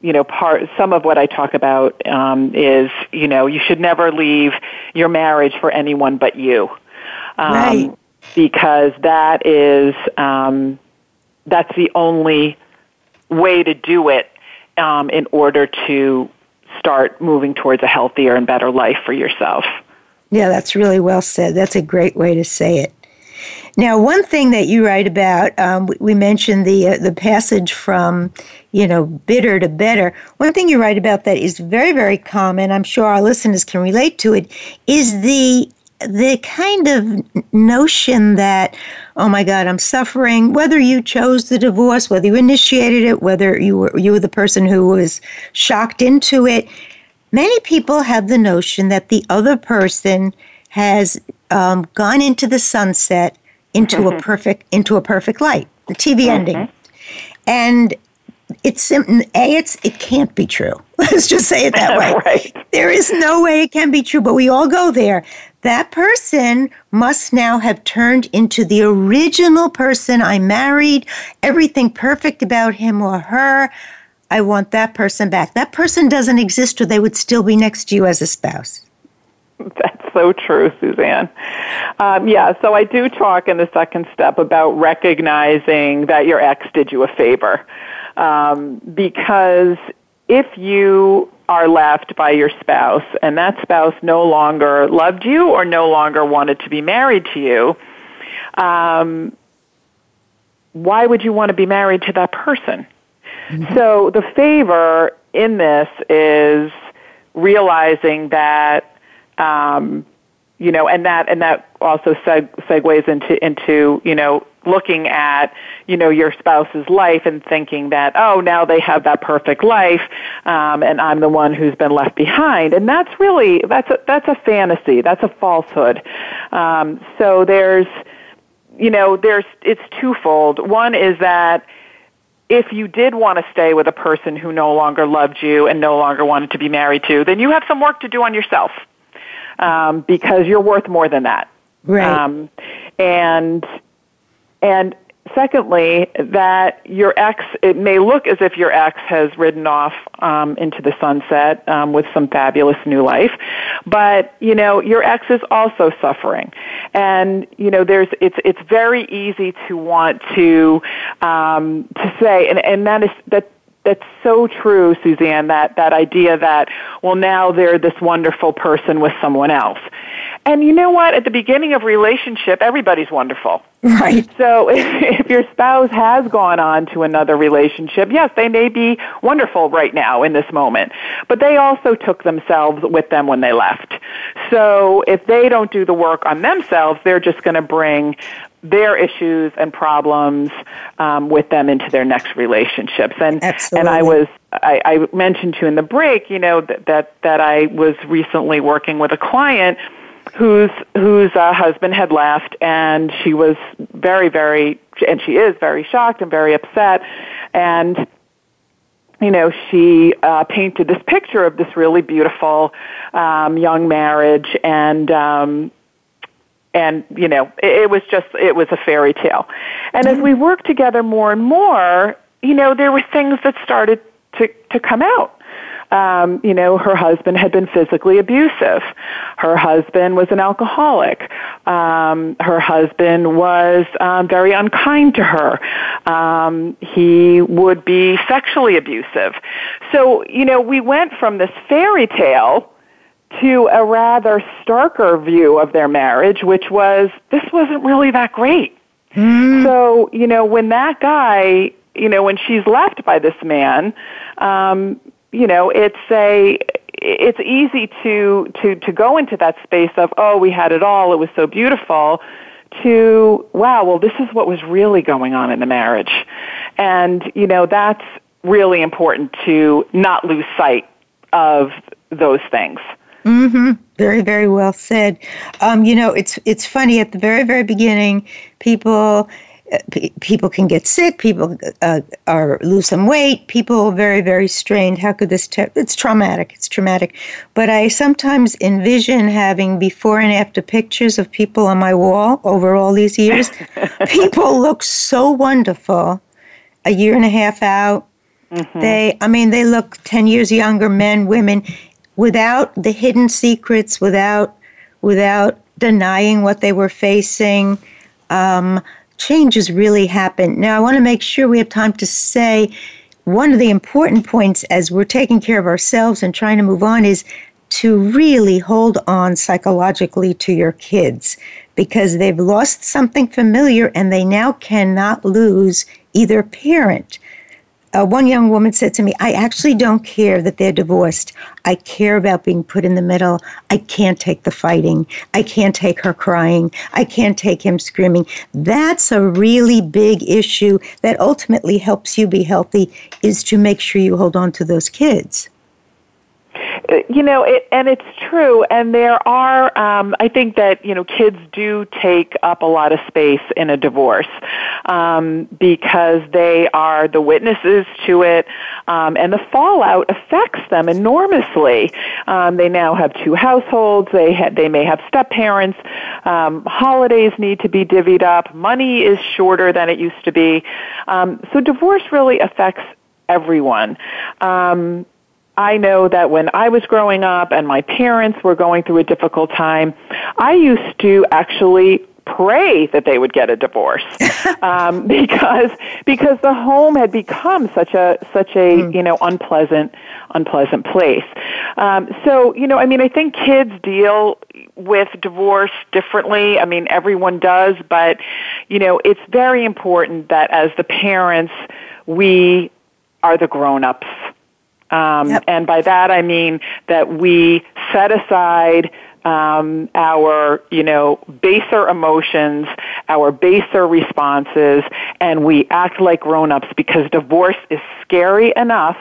[0.00, 3.80] you know, part some of what I talk about um, is, you know, you should
[3.80, 4.52] never leave
[4.94, 6.68] your marriage for anyone but you,
[7.38, 7.98] um, right?
[8.34, 10.78] Because that is um,
[11.46, 12.58] that's the only
[13.28, 14.30] way to do it
[14.76, 16.28] um, in order to
[16.78, 19.64] start moving towards a healthier and better life for yourself.
[20.30, 21.54] Yeah, that's really well said.
[21.54, 22.92] That's a great way to say it.
[23.78, 28.32] Now, one thing that you write about, um, we, mentioned the uh, the passage from,
[28.72, 30.14] you know, bitter to better.
[30.38, 32.72] One thing you write about that is very, very common.
[32.72, 34.50] I'm sure our listeners can relate to it.
[34.86, 38.76] Is the the kind of notion that,
[39.16, 43.58] oh my God, I'm suffering, whether you chose the divorce, whether you initiated it, whether
[43.58, 46.68] you were, you were the person who was shocked into it,
[47.32, 50.34] many people have the notion that the other person
[50.68, 51.18] has
[51.50, 53.38] um, gone into the sunset
[53.76, 54.16] into mm-hmm.
[54.16, 56.30] a perfect into a perfect light, the TV mm-hmm.
[56.30, 56.68] ending,
[57.46, 57.94] and
[58.64, 60.74] it's a it's it can't be true.
[60.98, 62.14] Let's just say it that way.
[62.24, 62.66] right.
[62.72, 65.24] There is no way it can be true, but we all go there
[65.66, 71.06] that person must now have turned into the original person I married,
[71.42, 73.68] everything perfect about him or her.
[74.30, 75.54] I want that person back.
[75.54, 78.82] That person doesn't exist, or they would still be next to you as a spouse.
[79.58, 81.28] That's so true, Suzanne.
[81.98, 86.66] Um, yeah, so I do talk in the second step about recognizing that your ex
[86.72, 87.66] did you a favor.
[88.16, 89.76] Um, because
[90.28, 95.64] if you are left by your spouse and that spouse no longer loved you or
[95.64, 97.76] no longer wanted to be married to you,
[98.62, 99.36] um,
[100.72, 102.86] why would you want to be married to that person?
[103.48, 103.74] Mm-hmm.
[103.74, 106.72] So the favor in this is
[107.34, 108.95] realizing that
[109.38, 110.04] um,
[110.58, 115.52] you know, and that and that also seg- segues into into you know looking at
[115.86, 120.00] you know your spouse's life and thinking that oh now they have that perfect life
[120.44, 122.72] um, and I'm the one who's been left behind.
[122.72, 125.02] And that's really that's a, that's a fantasy.
[125.02, 126.02] That's a falsehood.
[126.52, 127.86] Um, so there's
[128.78, 130.66] you know there's it's twofold.
[130.66, 131.66] One is that
[132.48, 135.80] if you did want to stay with a person who no longer loved you and
[135.80, 138.32] no longer wanted to be married to then you have some work to do on
[138.34, 138.70] yourself
[139.58, 141.48] um, because you're worth more than that.
[141.84, 142.04] Right.
[142.04, 142.50] Um,
[142.98, 143.64] and
[144.62, 144.94] and
[145.34, 150.56] secondly, that your ex, it may look as if your ex has ridden off um,
[150.56, 153.32] into the sunset um, with some fabulous new life,
[153.86, 156.52] but you know your ex is also suffering,
[156.94, 160.82] and you know there's it's it's very easy to want to
[161.20, 163.50] um, to say, and and that is that
[163.86, 166.68] that's so true, Suzanne, that, that idea that,
[167.02, 169.78] well, now they're this wonderful person with someone else.
[170.44, 171.14] And you know what?
[171.14, 173.62] At the beginning of relationship, everybody's wonderful.
[173.82, 174.28] Right.
[174.36, 178.98] So if, if your spouse has gone on to another relationship, yes, they may be
[179.22, 180.90] wonderful right now in this moment,
[181.28, 183.94] but they also took themselves with them when they left.
[184.50, 188.16] So if they don't do the work on themselves, they're just going to bring
[188.70, 190.50] their issues and problems
[190.98, 193.14] um, with them into their next relationships.
[193.20, 193.80] And Absolutely.
[193.80, 197.14] and I was I, I mentioned to you in the break, you know that that,
[197.22, 199.78] that I was recently working with a client
[200.34, 203.56] whose whose uh, husband had left, and she was
[203.92, 207.02] very very and she is very shocked and very upset,
[207.54, 208.06] and
[209.20, 212.72] you know, she uh, painted this picture of this really beautiful
[213.14, 215.70] um, young marriage, and um,
[216.76, 219.48] and you know it, it was just it was a fairy tale
[219.94, 224.00] and as we worked together more and more you know there were things that started
[224.38, 225.32] to to come out
[225.92, 228.82] um, you know, her husband had been physically abusive.
[229.36, 231.30] Her husband was an alcoholic.
[231.64, 235.60] Um, her husband was um, very unkind to her.
[236.10, 239.34] Um, he would be sexually abusive.
[239.92, 242.72] So, you know, we went from this fairy tale
[243.40, 248.76] to a rather starker view of their marriage, which was this wasn't really that great.
[249.14, 249.62] Mm.
[249.62, 253.94] So, you know, when that guy, you know, when she's left by this man,
[254.38, 255.00] um,
[255.32, 256.58] you know, it's a
[256.94, 261.12] it's easy to to to go into that space of oh, we had it all,
[261.12, 262.20] it was so beautiful
[262.82, 266.12] to wow, well this is what was really going on in the marriage.
[266.78, 268.04] And, you know, that's
[268.42, 270.88] really important to not lose sight
[271.32, 271.70] of
[272.10, 272.80] those things.
[273.26, 273.72] Mm-hmm.
[273.98, 275.18] Very, very well said.
[275.60, 278.26] Um, you know, it's it's funny at the very, very beginning,
[278.60, 279.28] people
[279.72, 284.20] uh, p- people can get sick, people uh, are lose some weight, people are very,
[284.20, 284.98] very strained.
[284.98, 285.48] How could this?
[285.48, 286.52] Te- it's traumatic.
[286.54, 287.16] It's traumatic.
[287.54, 292.76] But I sometimes envision having before and after pictures of people on my wall over
[292.76, 293.50] all these years.
[294.06, 296.20] people look so wonderful.
[296.84, 298.06] A year and a half out,
[298.52, 298.78] mm-hmm.
[298.78, 299.18] they.
[299.20, 300.88] I mean, they look ten years younger.
[300.88, 301.64] Men, women,
[302.16, 304.56] without the hidden secrets, without
[305.02, 307.78] without denying what they were facing.
[308.30, 308.82] Um,
[309.18, 310.60] changes really happen.
[310.60, 312.70] Now, I want to make sure we have time to say
[313.24, 316.82] one of the important points as we're taking care of ourselves and trying to move
[316.82, 317.24] on is
[317.68, 321.36] to really hold on psychologically to your kids
[321.74, 327.18] because they've lost something familiar and they now cannot lose either parent
[327.92, 331.32] uh, one young woman said to me, I actually don't care that they're divorced.
[331.64, 333.38] I care about being put in the middle.
[333.70, 335.06] I can't take the fighting.
[335.34, 336.70] I can't take her crying.
[336.92, 338.26] I can't take him screaming.
[338.52, 344.02] That's a really big issue that ultimately helps you be healthy is to make sure
[344.02, 345.48] you hold on to those kids
[347.08, 348.64] you know, it, and it's true.
[348.64, 352.92] And there are, um, I think that you know, kids do take up a lot
[352.92, 354.28] of space in a divorce
[354.86, 358.46] um, because they are the witnesses to it,
[358.88, 361.92] um, and the fallout affects them enormously.
[362.26, 364.10] Um, they now have two households.
[364.12, 365.78] They ha- they may have step parents.
[366.24, 368.54] Um, holidays need to be divvied up.
[368.54, 370.62] Money is shorter than it used to be.
[371.08, 372.82] Um, so divorce really affects
[373.28, 373.96] everyone.
[374.40, 375.06] Um,
[375.56, 379.04] I know that when I was growing up and my parents were going through a
[379.04, 379.94] difficult time,
[380.38, 384.02] I used to actually pray that they would get a divorce
[384.62, 385.70] um, because
[386.04, 388.94] because the home had become such a such a mm.
[388.94, 389.94] you know unpleasant
[390.34, 391.24] unpleasant place.
[391.76, 394.38] Um, so you know, I mean, I think kids deal
[394.74, 396.58] with divorce differently.
[396.58, 398.18] I mean, everyone does, but
[398.68, 401.52] you know, it's very important that as the parents,
[402.06, 402.70] we
[403.22, 404.06] are the grown ups
[404.90, 405.44] um, yep.
[405.46, 408.90] And by that I mean that we set aside
[409.24, 412.68] um, our, you know, baser emotions,
[413.08, 414.84] our baser responses,
[415.20, 418.96] and we act like grown-ups because divorce is scary enough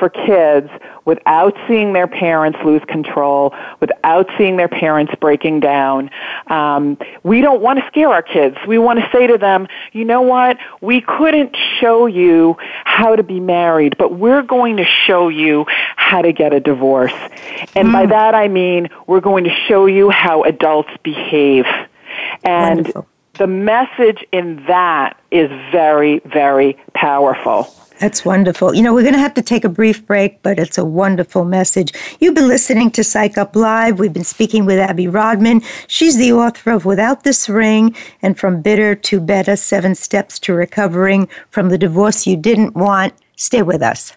[0.00, 0.68] for kids
[1.04, 6.10] without seeing their parents lose control, without seeing their parents breaking down.
[6.48, 8.56] Um, we don't want to scare our kids.
[8.66, 10.58] We want to say to them, you know what?
[10.80, 16.22] We couldn't show you how to be married, but we're going to show you how
[16.22, 17.14] to get a divorce.
[17.76, 17.92] And mm.
[17.92, 21.66] by that I mean we're going to show you how adults behave.
[22.42, 23.08] And Wonderful.
[23.34, 27.68] the message in that is very, very powerful.
[28.00, 28.74] That's wonderful.
[28.74, 31.44] You know, we're going to have to take a brief break, but it's a wonderful
[31.44, 31.92] message.
[32.18, 33.98] You've been listening to Psych Up Live.
[33.98, 35.60] We've been speaking with Abby Rodman.
[35.86, 40.54] She's the author of Without This Ring and From Bitter to Better Seven Steps to
[40.54, 43.12] Recovering from the Divorce You Didn't Want.
[43.36, 44.16] Stay with us.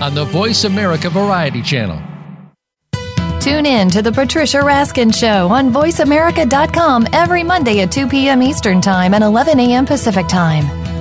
[0.00, 2.00] on the Voice America Variety Channel.
[3.40, 8.40] Tune in to The Patricia Raskin Show on VoiceAmerica.com every Monday at 2 p.m.
[8.40, 9.84] Eastern Time and 11 a.m.
[9.84, 10.81] Pacific Time.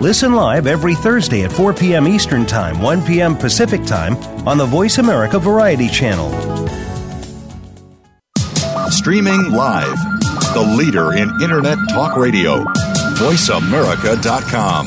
[0.00, 2.06] Listen live every Thursday at 4 p.m.
[2.06, 3.36] Eastern Time, 1 p.m.
[3.36, 4.14] Pacific Time
[4.46, 6.30] on the Voice America Variety Channel.
[8.90, 9.98] Streaming live,
[10.54, 12.62] the leader in Internet Talk Radio,
[13.16, 14.86] voiceamerica.com.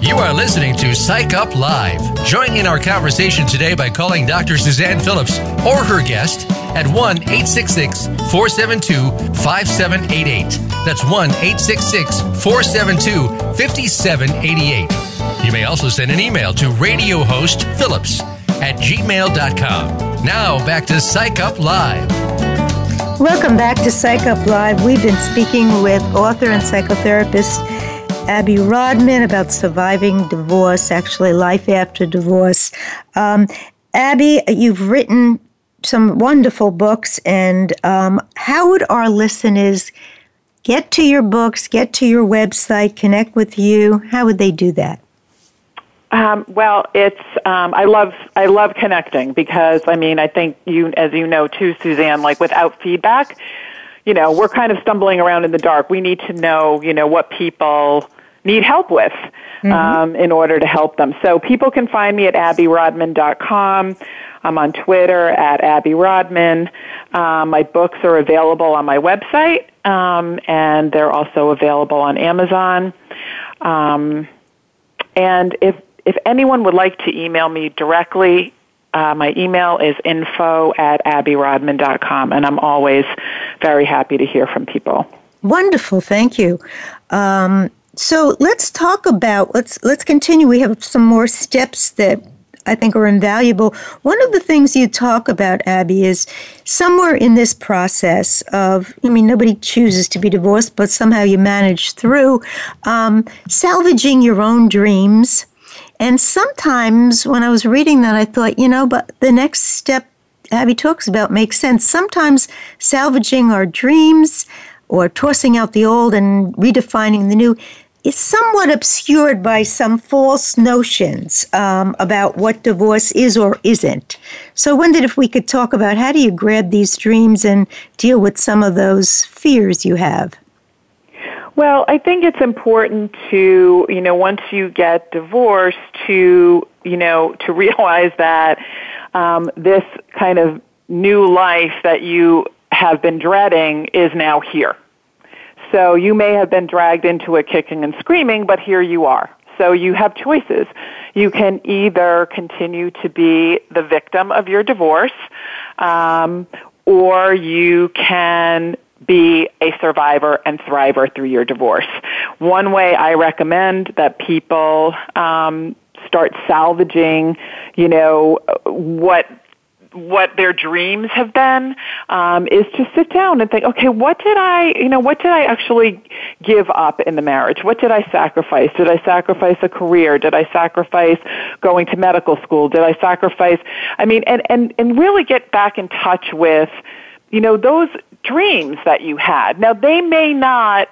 [0.00, 2.24] You are listening to Psych Up Live.
[2.24, 4.56] Join in our conversation today by calling Dr.
[4.56, 9.10] Suzanne Phillips or her guest at 1 866 472
[9.42, 10.58] 5788.
[10.84, 15.44] That's 1 866 472 5788.
[15.44, 18.20] You may also send an email to radiohostphillips
[18.60, 20.24] at gmail.com.
[20.24, 22.08] Now back to Psych Up Live.
[23.18, 24.84] Welcome back to Psych Up Live.
[24.84, 27.58] We've been speaking with author and psychotherapist
[28.28, 32.70] Abby Rodman about surviving divorce, actually, life after divorce.
[33.16, 33.48] Um,
[33.92, 35.40] Abby, you've written
[35.82, 39.92] some wonderful books, and um, how would our listeners
[40.62, 43.98] get to your books, get to your website, connect with you?
[44.10, 45.00] How would they do that?
[46.12, 50.88] Um, well, it's um, I love I love connecting because I mean I think you
[50.96, 52.20] as you know too, Suzanne.
[52.22, 53.38] Like without feedback,
[54.04, 55.88] you know we're kind of stumbling around in the dark.
[55.88, 58.10] We need to know you know what people
[58.44, 59.72] need help with mm-hmm.
[59.72, 61.14] um, in order to help them.
[61.22, 63.96] So people can find me at abbyrodman.com.
[64.42, 66.70] I'm on Twitter at Abby Rodman.
[67.12, 72.92] Um, my books are available on my website, um, and they're also available on Amazon.
[73.60, 74.28] Um,
[75.16, 75.76] and if
[76.06, 78.54] if anyone would like to email me directly,
[78.94, 83.04] uh, my email is info at abbyrodman.com, and I'm always
[83.60, 85.06] very happy to hear from people.
[85.42, 86.58] Wonderful, thank you.
[87.10, 90.46] Um, so let's talk about let's let's continue.
[90.46, 92.22] We have some more steps that
[92.66, 93.74] I think are invaluable.
[94.02, 96.26] One of the things you talk about, Abby, is
[96.64, 101.38] somewhere in this process of, I mean, nobody chooses to be divorced, but somehow you
[101.38, 102.42] manage through
[102.84, 105.46] um, salvaging your own dreams.
[105.98, 110.06] And sometimes when I was reading that, I thought, you know, but the next step
[110.52, 111.88] Abby talks about makes sense.
[111.88, 112.48] Sometimes
[112.78, 114.46] salvaging our dreams
[114.88, 117.56] or tossing out the old and redefining the new
[118.04, 124.16] is somewhat obscured by some false notions um, about what divorce is or isn't.
[124.54, 127.66] So I wondered if we could talk about how do you grab these dreams and
[127.96, 130.34] deal with some of those fears you have.
[131.56, 137.34] Well, I think it's important to, you know, once you get divorced, to, you know,
[137.40, 138.58] to realize that
[139.14, 139.84] um, this
[140.18, 144.76] kind of new life that you have been dreading is now here
[145.72, 149.30] so you may have been dragged into it kicking and screaming, but here you are.
[149.58, 150.66] So you have choices.
[151.14, 155.12] You can either continue to be the victim of your divorce,
[155.78, 156.46] um,
[156.86, 161.86] or you can be a survivor and thriver through your divorce.
[162.38, 167.36] One way I recommend that people um, start salvaging,
[167.76, 169.26] you know, what
[169.92, 171.74] what their dreams have been
[172.08, 175.30] um, is to sit down and think, okay, what did I, you know, what did
[175.30, 176.02] I actually
[176.42, 177.64] give up in the marriage?
[177.64, 178.70] What did I sacrifice?
[178.76, 180.18] Did I sacrifice a career?
[180.18, 181.18] Did I sacrifice
[181.60, 182.68] going to medical school?
[182.68, 183.58] Did I sacrifice?
[183.98, 186.70] I mean, and and and really get back in touch with,
[187.30, 187.88] you know, those
[188.22, 189.58] dreams that you had.
[189.58, 190.88] Now they may not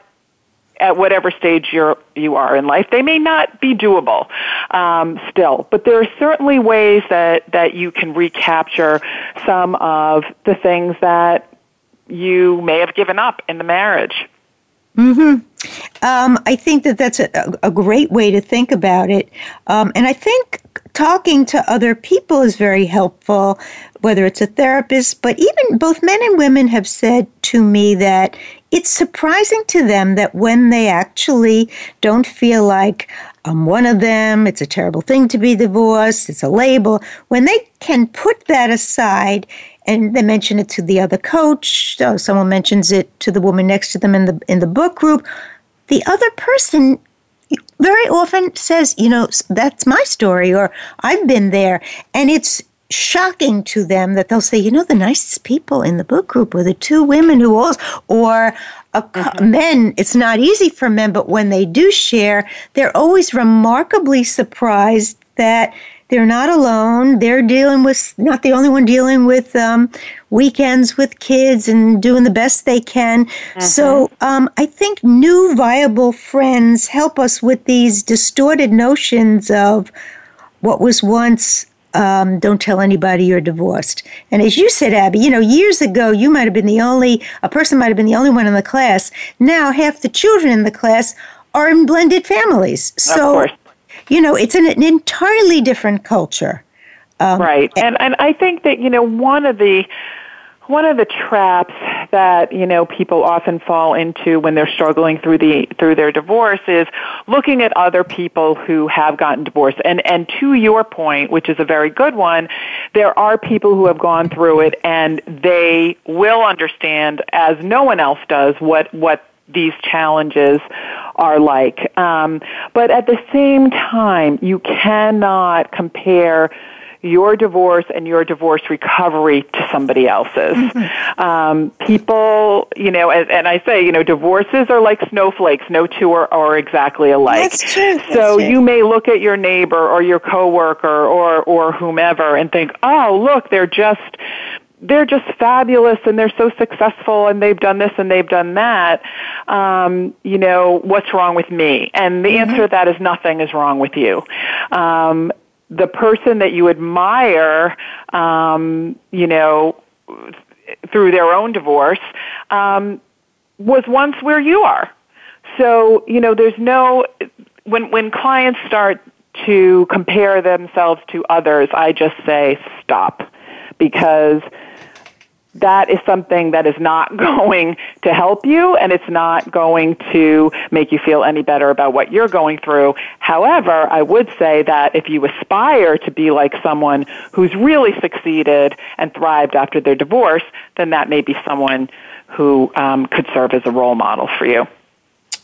[0.80, 2.86] at whatever stage you're you are in life.
[2.90, 4.28] They may not be doable
[4.72, 9.00] um, still, but there are certainly ways that that you can recapture
[9.46, 11.52] some of the things that
[12.08, 14.26] you may have given up in the marriage.
[14.94, 15.36] Hmm.
[16.02, 19.28] Um, I think that that's a, a, great way to think about it,
[19.68, 20.60] um, and I think
[20.92, 23.60] talking to other people is very helpful.
[24.00, 28.36] Whether it's a therapist, but even both men and women have said to me that
[28.70, 33.10] it's surprising to them that when they actually don't feel like
[33.44, 37.46] I'm one of them, it's a terrible thing to be divorced, it's a label, when
[37.46, 39.46] they can put that aside
[39.86, 43.66] and they mention it to the other coach, or someone mentions it to the woman
[43.66, 45.26] next to them in the in the book group,
[45.86, 46.98] the other person
[47.80, 51.80] very often says, you know, that's my story or I've been there
[52.12, 56.04] and it's shocking to them that they'll say, you know, the nicest people in the
[56.04, 57.74] book group were the two women who all,
[58.08, 58.54] or
[58.94, 59.50] mm-hmm.
[59.50, 59.94] men.
[59.96, 65.74] It's not easy for men, but when they do share, they're always remarkably surprised that
[66.08, 67.18] they're not alone.
[67.18, 69.90] They're dealing with, not the only one dealing with um,
[70.30, 73.26] weekends with kids and doing the best they can.
[73.26, 73.60] Mm-hmm.
[73.60, 79.92] So um, I think new viable friends help us with these distorted notions of
[80.60, 81.66] what was once
[81.98, 84.06] um, don't tell anybody you're divorced.
[84.30, 87.20] And as you said, Abby, you know, years ago, you might have been the only,
[87.42, 89.10] a person might have been the only one in the class.
[89.38, 91.14] Now, half the children in the class
[91.54, 92.92] are in blended families.
[92.96, 93.46] So,
[94.08, 96.62] you know, it's an, an entirely different culture.
[97.20, 97.72] Um, right.
[97.76, 99.84] And, and I think that, you know, one of the,
[100.68, 101.74] one of the traps
[102.10, 106.60] that you know people often fall into when they're struggling through the through their divorce
[106.68, 106.86] is
[107.26, 109.78] looking at other people who have gotten divorced.
[109.84, 112.48] And and to your point which is a very good one
[112.94, 118.00] there are people who have gone through it and they will understand as no one
[118.00, 120.60] else does what what these challenges
[121.16, 121.96] are like.
[121.96, 122.42] Um,
[122.74, 126.50] but at the same time you cannot compare
[127.02, 130.56] your divorce and your divorce recovery to somebody else's.
[130.56, 131.20] Mm-hmm.
[131.20, 135.64] Um, people, you know, and, and, I say, you know, divorces are like snowflakes.
[135.70, 137.50] No two are, are exactly alike.
[137.50, 137.96] That's true.
[137.98, 138.48] That's so true.
[138.48, 143.20] you may look at your neighbor or your coworker or or whomever and think, oh,
[143.24, 144.16] look, they're just
[144.80, 149.02] they're just fabulous and they're so successful and they've done this and they've done that.
[149.48, 151.90] Um, you know, what's wrong with me?
[151.94, 152.50] And the mm-hmm.
[152.50, 154.22] answer to that is nothing is wrong with you.
[154.70, 155.32] Um,
[155.70, 157.76] the person that you admire,
[158.12, 159.76] um, you know,
[160.90, 162.00] through their own divorce,
[162.50, 163.00] um,
[163.58, 164.90] was once where you are.
[165.56, 167.06] So, you know, there's no,
[167.64, 169.02] when, when clients start
[169.46, 173.22] to compare themselves to others, I just say stop
[173.78, 174.42] because
[175.60, 180.50] that is something that is not going to help you and it's not going to
[180.70, 182.94] make you feel any better about what you're going through.
[183.18, 188.74] However, I would say that if you aspire to be like someone who's really succeeded
[188.96, 190.44] and thrived after their divorce,
[190.76, 191.90] then that may be someone
[192.28, 194.66] who um, could serve as a role model for you.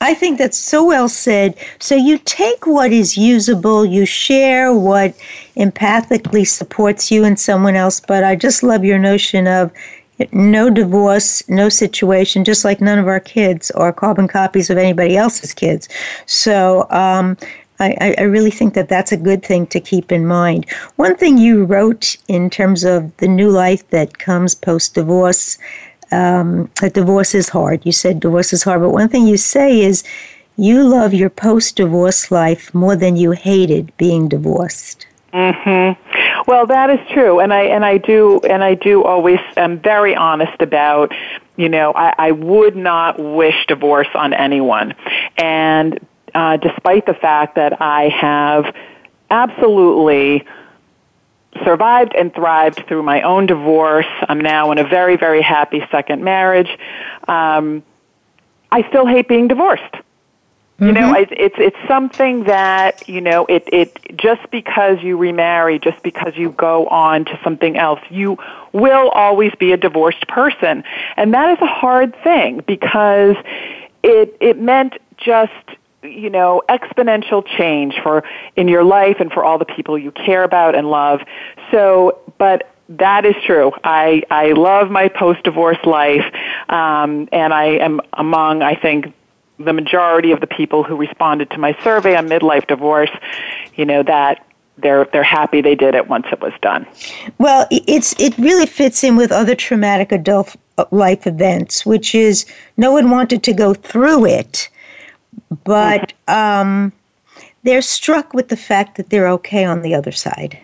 [0.00, 1.56] I think that's so well said.
[1.78, 5.14] So you take what is usable, you share what
[5.56, 9.72] empathically supports you and someone else, but I just love your notion of
[10.32, 15.16] no divorce, no situation, just like none of our kids are carbon copies of anybody
[15.16, 15.88] else's kids.
[16.26, 17.36] So um,
[17.80, 20.66] I, I, really think that that's a good thing to keep in mind.
[20.96, 25.58] One thing you wrote in terms of the new life that comes post divorce,
[26.12, 27.84] um, that divorce is hard.
[27.84, 30.04] You said divorce is hard, but one thing you say is
[30.56, 35.06] you love your post divorce life more than you hated being divorced.
[35.32, 36.13] Mm-hmm.
[36.46, 40.14] Well, that is true, and I and I do and I do always am very
[40.14, 41.12] honest about.
[41.56, 44.94] You know, I, I would not wish divorce on anyone,
[45.38, 45.98] and
[46.34, 48.74] uh, despite the fact that I have
[49.30, 50.44] absolutely
[51.64, 56.22] survived and thrived through my own divorce, I'm now in a very very happy second
[56.24, 56.78] marriage.
[57.26, 57.82] Um,
[58.70, 59.94] I still hate being divorced.
[60.80, 61.32] You know, mm-hmm.
[61.36, 66.50] it's it's something that you know it it just because you remarry, just because you
[66.50, 68.38] go on to something else, you
[68.72, 70.82] will always be a divorced person,
[71.16, 73.36] and that is a hard thing because
[74.02, 75.52] it it meant just
[76.02, 78.24] you know exponential change for
[78.56, 81.20] in your life and for all the people you care about and love.
[81.70, 83.70] So, but that is true.
[83.84, 86.24] I I love my post divorce life,
[86.68, 89.14] um, and I am among I think
[89.58, 93.10] the majority of the people who responded to my survey on midlife divorce,
[93.76, 94.44] you know, that
[94.78, 96.86] they're they're happy they did it once it was done.
[97.38, 100.56] Well, it's it really fits in with other traumatic adult
[100.90, 102.44] life events, which is
[102.76, 104.68] no one wanted to go through it,
[105.64, 106.34] but mm-hmm.
[106.34, 106.92] um,
[107.62, 110.58] they're struck with the fact that they're okay on the other side.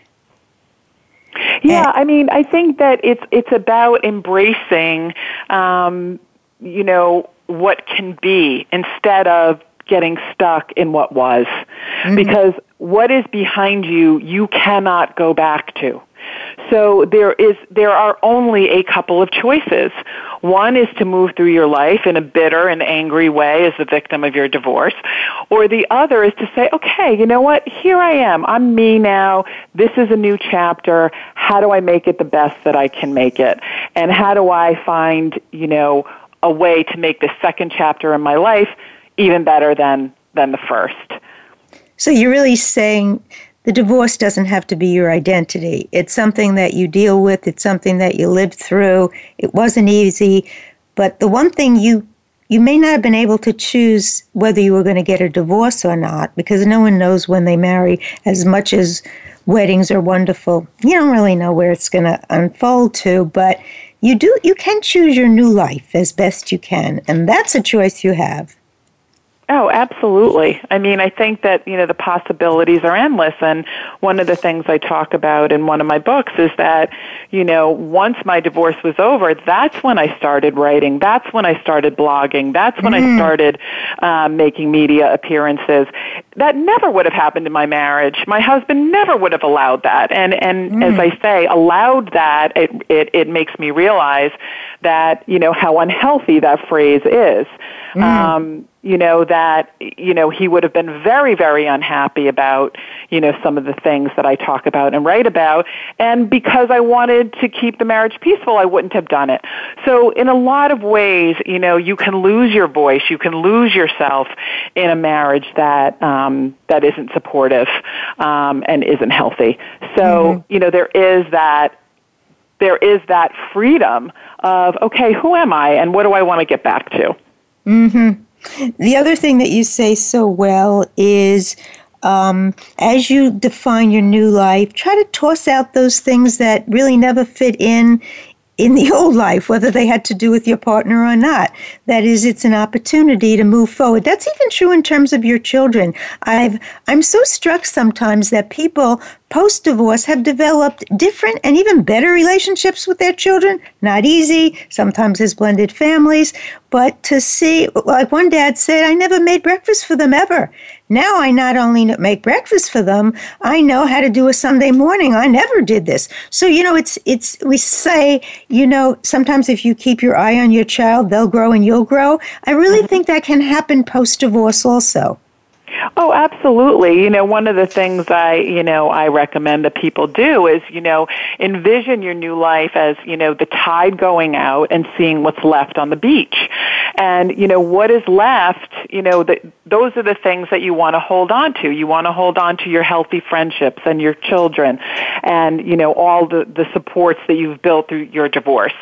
[1.62, 5.14] Yeah, and, I mean, I think that it's it's about embracing,
[5.50, 6.18] um,
[6.60, 11.46] you know, what can be instead of getting stuck in what was.
[11.46, 12.14] Mm-hmm.
[12.14, 16.00] Because what is behind you, you cannot go back to.
[16.70, 19.90] So there is, there are only a couple of choices.
[20.42, 23.84] One is to move through your life in a bitter and angry way as the
[23.84, 24.94] victim of your divorce.
[25.48, 27.66] Or the other is to say, okay, you know what?
[27.66, 28.46] Here I am.
[28.46, 29.44] I'm me now.
[29.74, 31.10] This is a new chapter.
[31.34, 33.58] How do I make it the best that I can make it?
[33.96, 36.06] And how do I find, you know,
[36.42, 38.68] a way to make the second chapter in my life
[39.16, 40.94] even better than than the first.
[41.96, 43.22] So you're really saying
[43.64, 45.88] the divorce doesn't have to be your identity.
[45.92, 49.10] It's something that you deal with, it's something that you lived through.
[49.38, 50.50] It wasn't easy,
[50.94, 52.06] but the one thing you
[52.48, 55.28] you may not have been able to choose whether you were going to get a
[55.28, 59.04] divorce or not because no one knows when they marry as much as
[59.46, 60.66] weddings are wonderful.
[60.82, 63.60] You don't really know where it's going to unfold to, but
[64.00, 67.62] you do you can choose your new life as best you can and that's a
[67.62, 68.56] choice you have
[69.52, 70.60] Oh, absolutely.
[70.70, 73.34] I mean, I think that, you know, the possibilities are endless.
[73.40, 73.66] And
[73.98, 76.92] one of the things I talk about in one of my books is that,
[77.30, 81.00] you know, once my divorce was over, that's when I started writing.
[81.00, 82.52] That's when I started blogging.
[82.52, 83.02] That's when mm.
[83.02, 83.58] I started
[84.02, 85.88] um, making media appearances.
[86.36, 88.22] That never would have happened in my marriage.
[88.28, 90.12] My husband never would have allowed that.
[90.12, 90.92] And, and mm.
[90.92, 94.30] as I say, allowed that, it, it, it makes me realize
[94.82, 97.48] that, you know, how unhealthy that phrase is.
[97.94, 98.02] Mm.
[98.02, 102.76] Um, you know that you know he would have been very very unhappy about
[103.10, 105.66] you know some of the things that I talk about and write about.
[105.98, 109.44] And because I wanted to keep the marriage peaceful I wouldn't have done it.
[109.84, 113.02] So in a lot of ways you know you can lose your voice.
[113.10, 114.28] You can lose yourself
[114.74, 117.68] in a marriage that um that isn't supportive
[118.18, 119.58] um and isn't healthy.
[119.96, 120.52] So mm-hmm.
[120.52, 121.78] you know there is that
[122.60, 126.46] there is that freedom of okay who am I and what do I want to
[126.46, 127.14] get back to?
[127.66, 128.24] Mhm
[128.78, 131.56] the other thing that you say so well is
[132.02, 136.96] um, as you define your new life, try to toss out those things that really
[136.96, 138.00] never fit in
[138.56, 141.52] in the old life, whether they had to do with your partner or not.
[141.90, 144.04] That is, it's an opportunity to move forward.
[144.04, 145.92] That's even true in terms of your children.
[146.22, 152.12] I've I'm so struck sometimes that people post divorce have developed different and even better
[152.12, 153.60] relationships with their children.
[153.80, 154.58] Not easy.
[154.68, 156.32] Sometimes there's blended families,
[156.70, 160.50] but to see, like one dad said, I never made breakfast for them ever.
[160.88, 164.72] Now I not only make breakfast for them, I know how to do a Sunday
[164.72, 165.14] morning.
[165.14, 166.08] I never did this.
[166.30, 170.40] So, you know, it's, it's, we say, you know, sometimes if you keep your eye
[170.40, 172.20] on your child, they'll grow and you'll grow.
[172.44, 172.86] I really mm-hmm.
[172.86, 175.18] think that can happen post divorce also.
[175.96, 177.02] Oh, absolutely.
[177.02, 180.62] You know, one of the things I, you know, I recommend that people do is,
[180.70, 181.08] you know,
[181.38, 185.78] envision your new life as, you know, the tide going out and seeing what's left
[185.78, 186.36] on the beach.
[186.96, 190.74] And, you know, what is left, you know, the, those are the things that you
[190.74, 191.70] want to hold on to.
[191.70, 194.78] You want to hold on to your healthy friendships and your children
[195.22, 198.74] and, you know, all the, the supports that you've built through your divorce.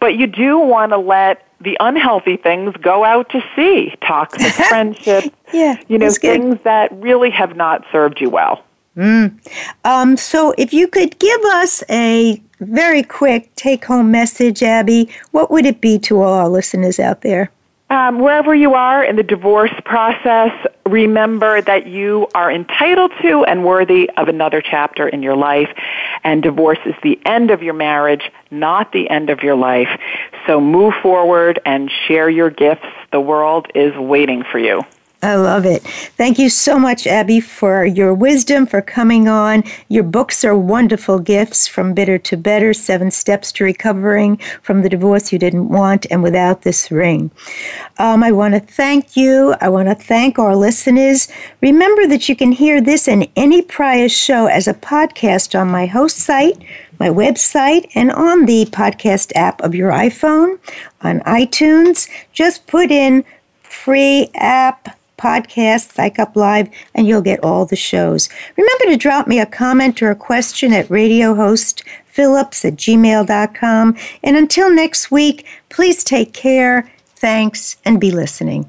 [0.00, 3.94] But you do want to let the unhealthy things go out to sea.
[4.00, 8.64] Toxic friendships, yeah, you know, things that really have not served you well.
[8.96, 9.38] Mm.
[9.84, 15.50] Um, so, if you could give us a very quick take home message, Abby, what
[15.50, 17.50] would it be to all our listeners out there?
[17.92, 20.50] Um, wherever you are in the divorce process,
[20.86, 25.68] remember that you are entitled to and worthy of another chapter in your life.
[26.24, 29.90] And divorce is the end of your marriage, not the end of your life.
[30.46, 32.86] So move forward and share your gifts.
[33.10, 34.80] The world is waiting for you.
[35.24, 35.84] I love it.
[36.16, 39.62] Thank you so much, Abby, for your wisdom, for coming on.
[39.88, 44.88] Your books are wonderful gifts from Bitter to Better Seven Steps to Recovering from the
[44.88, 47.30] Divorce You Didn't Want and Without This Ring.
[47.98, 49.54] Um, I want to thank you.
[49.60, 51.28] I want to thank our listeners.
[51.60, 55.86] Remember that you can hear this and any prior show as a podcast on my
[55.86, 56.58] host site,
[56.98, 60.58] my website, and on the podcast app of your iPhone,
[61.02, 62.08] on iTunes.
[62.32, 63.24] Just put in
[63.62, 68.28] free app podcast, Psych Up Live, and you'll get all the shows.
[68.56, 73.96] Remember to drop me a comment or a question at radiohostphillips at gmail.com.
[74.24, 76.90] And until next week, please take care.
[77.16, 78.68] Thanks, and be listening.